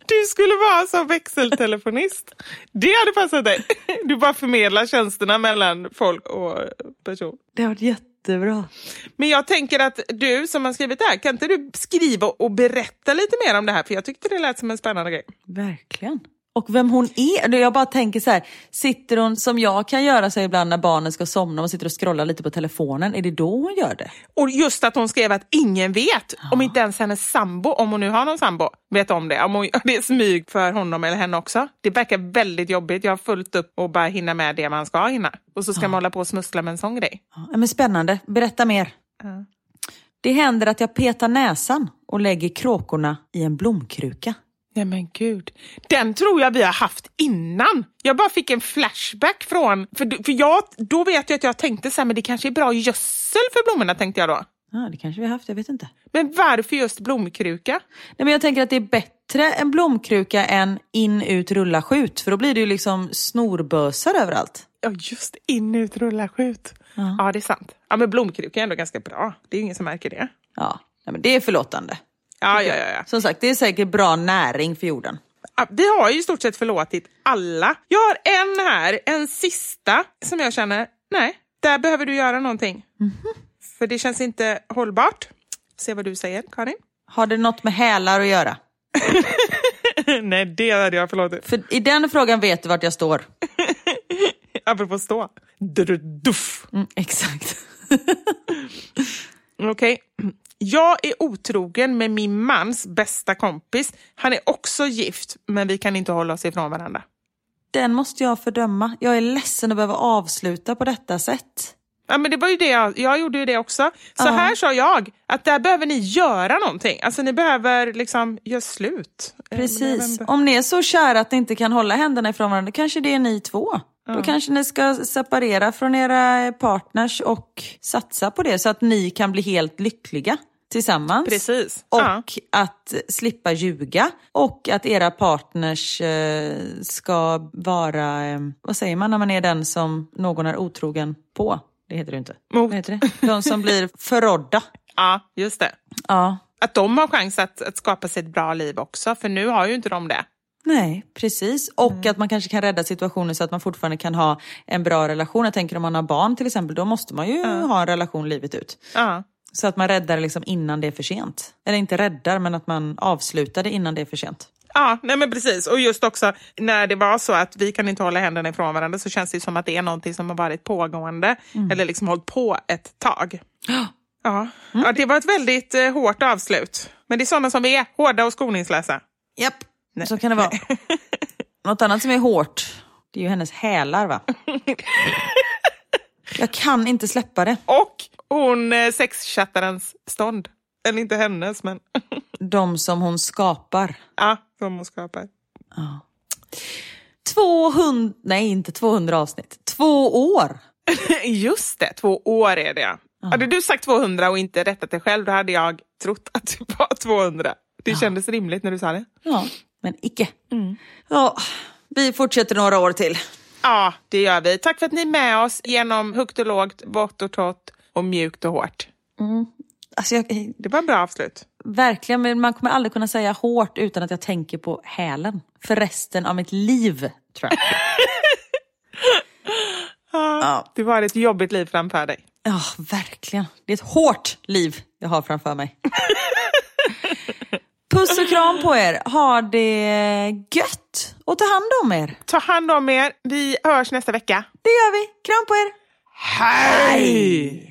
[0.06, 2.32] Du skulle vara som växeltelefonist.
[2.72, 3.64] Det hade passat dig.
[4.04, 6.58] Du bara förmedlar tjänsterna mellan folk och
[7.06, 7.38] person.
[7.56, 8.64] Det har varit jättebra.
[9.16, 12.52] Men jag tänker att du som har skrivit det här, kan inte du skriva och
[12.52, 13.84] berätta lite mer om det här?
[13.84, 15.24] För jag tyckte det lät som en spännande grej.
[15.48, 16.20] Verkligen.
[16.54, 17.56] Och vem hon är.
[17.56, 21.12] Jag bara tänker så här, sitter hon som jag kan göra så ibland när barnen
[21.12, 24.12] ska somna och sitter och scrollar lite på telefonen, är det då hon gör det?
[24.34, 28.00] Och just att hon skrev att ingen vet, om inte ens hennes sambo, om hon
[28.00, 29.44] nu har någon sambo, vet om det.
[29.44, 31.68] Om hon, det är smyg för honom eller henne också.
[31.82, 33.04] Det verkar väldigt jobbigt.
[33.04, 35.32] Jag har fullt upp och bara hinna med det man ska hinna.
[35.56, 37.22] Och så ska man hålla på och smussla med en sån grej.
[37.52, 38.94] Ja, men spännande, berätta mer.
[40.22, 44.34] Det händer att jag petar näsan och lägger kråkorna i en blomkruka.
[44.76, 45.52] Nej men gud.
[45.90, 47.86] Den tror jag vi har haft innan.
[48.04, 49.88] Jag bara fick en flashback från...
[49.96, 52.52] För, för jag, då vet jag att jag tänkte så här, men det kanske är
[52.52, 54.44] bra gödsel för blommorna tänkte jag då.
[54.72, 55.90] Ja, det kanske vi har haft, jag vet inte.
[56.12, 57.72] Men varför just blomkruka?
[57.72, 62.22] Nej, men jag tänker att det är bättre en blomkruka än in, ut, rulla, skjut.
[62.22, 64.68] För då blir det ju liksom snorbösar överallt.
[64.82, 66.74] Ja, just in, ut, rulla, skjut.
[66.96, 67.16] Ja.
[67.20, 67.76] Ja, det är sant.
[67.90, 69.34] Ja, men blomkruka är ändå ganska bra.
[69.50, 70.28] Det är ingen som märker det.
[70.56, 71.98] Ja, nej, men det är förlåtande.
[72.42, 72.90] Ja, ja, ja.
[72.90, 73.04] ja.
[73.06, 75.18] Som sagt, det är säkert bra näring för jorden.
[75.56, 77.76] Ja, Vi har ju i stort sett förlåtit alla.
[77.88, 82.86] Jag har en här, en sista, som jag känner, nej, där behöver du göra någonting.
[83.80, 85.28] För det känns inte hållbart.
[85.78, 86.76] Se vad du säger, Karin.
[87.06, 88.58] Har det något med hälar att göra?
[90.24, 91.46] nej, det hade jag förlåtit.
[91.46, 93.22] För i den frågan vet du vart jag står.
[94.66, 95.30] Apropå stå.
[96.24, 96.68] Duff.
[96.74, 97.58] Mm, exakt.
[99.64, 100.00] Okej.
[100.64, 103.94] Jag är otrogen med min mans bästa kompis.
[104.16, 107.02] Han är också gift, men vi kan inte hålla oss ifrån varandra.
[107.72, 108.98] Den måste jag fördöma.
[109.00, 111.76] Jag är ledsen att behöva avsluta på detta sätt.
[112.08, 113.92] Ja, men det var ju det jag, jag gjorde ju det också.
[114.20, 114.32] Så Ja.
[114.32, 117.00] här sa jag, att där behöver ni göra någonting.
[117.02, 119.34] Alltså ni behöver liksom göra slut.
[119.52, 120.20] Eh, Precis.
[120.28, 123.14] Om ni är så kära att ni inte kan hålla händerna ifrån varandra, kanske det
[123.14, 123.80] är ni två.
[124.08, 129.10] Då kanske ni ska separera från era partners och satsa på det så att ni
[129.10, 130.38] kan bli helt lyckliga
[130.72, 131.30] tillsammans.
[131.30, 131.86] Precis.
[131.90, 132.24] Och Ja.
[132.52, 139.18] att slippa ljuga och att era partners eh, ska vara, eh, vad säger man när
[139.18, 141.60] man är den som någon är otrogen på?
[141.90, 142.36] Det heter det inte.
[142.54, 142.70] Mot.
[142.70, 143.28] Vad heter det?
[143.28, 144.64] De som blir förrådda.
[144.96, 145.72] ja, just det.
[146.08, 149.48] Ja, Att de har chans att, att skapa sig ett bra liv också, för nu
[149.48, 150.26] har ju inte de det.
[150.66, 151.70] Nej, precis.
[151.76, 155.08] Och att man kanske kan rädda situationen så att man fortfarande kan ha en bra
[155.08, 155.46] relation.
[155.46, 158.30] Jag tänker om man har barn till exempel, då måste man ju ha en relation
[158.30, 158.78] livet ut.
[158.96, 159.24] Ja.
[159.52, 161.54] Så att man räddar liksom innan det är för sent.
[161.66, 164.48] Eller inte räddar, men att man avslutar det innan det är för sent.
[164.74, 165.68] Ja, nej men precis.
[165.68, 169.00] Och just också när det var så att vi kan inte hålla händerna ifrån varandra
[169.00, 171.36] så känns det som att det är någonting som har varit pågående
[171.72, 173.42] eller liksom hållit på ett tag.
[174.24, 176.90] Ja, ja det var ett väldigt eh, hårt avslut.
[177.08, 179.02] Men det är sådana som vi är, hårda och skoningslösa.
[179.38, 179.64] Japp,
[180.08, 180.52] så kan det vara.
[181.66, 182.76] Något annat som är hårt,
[183.12, 184.22] det är ju hennes hälar va?
[186.40, 187.58] Jag kan inte släppa det.
[187.66, 187.96] Och
[188.36, 190.50] hon eh, sexchattarens stånd.
[190.88, 191.80] Eller inte hennes, men
[192.40, 193.96] De som hon skapar.
[194.16, 195.28] ja, som hon skapar.
[197.34, 200.60] 200, nej inte 200 avsnitt, två år.
[201.24, 202.98] Just det, två år är det.
[203.22, 206.80] Hade du sagt 200 och inte rättat dig själv, då hade jag trott att det
[206.80, 207.56] var 200.
[207.84, 209.06] Det kändes rimligt när du sa det.
[209.24, 209.46] Ja,
[209.84, 210.28] men icke.
[211.10, 211.38] Ja,
[211.90, 213.18] vi fortsätter några år till.
[213.64, 214.58] Ja, det gör vi.
[214.58, 218.04] Tack för att ni är med oss genom högt och lågt, vått och torrt och
[218.06, 218.88] mjukt och hårt.
[219.98, 220.26] Alltså jag,
[220.58, 221.44] Det var en bra avslut.
[221.66, 225.42] verkligen, men man kommer aldrig kunna säga hårt utan att jag tänker på hälen.
[225.66, 227.00] För resten av mitt liv,
[227.40, 227.58] tror jag.
[230.14, 230.72] Ja.
[230.76, 232.26] Du har ett jobbigt liv framför dig.
[232.44, 233.46] Ja, verkligen.
[233.66, 235.76] Det är ett hårt liv jag har framför mig.
[237.94, 239.10] Puss och kram på er.
[239.10, 242.18] Ha det gött och ta hand om er.
[242.26, 243.12] Ta hand om er.
[243.24, 244.44] Vi hörs nästa vecka.
[244.62, 245.08] Det gör vi.
[245.24, 245.72] Kram på er.
[246.40, 247.71] Hej!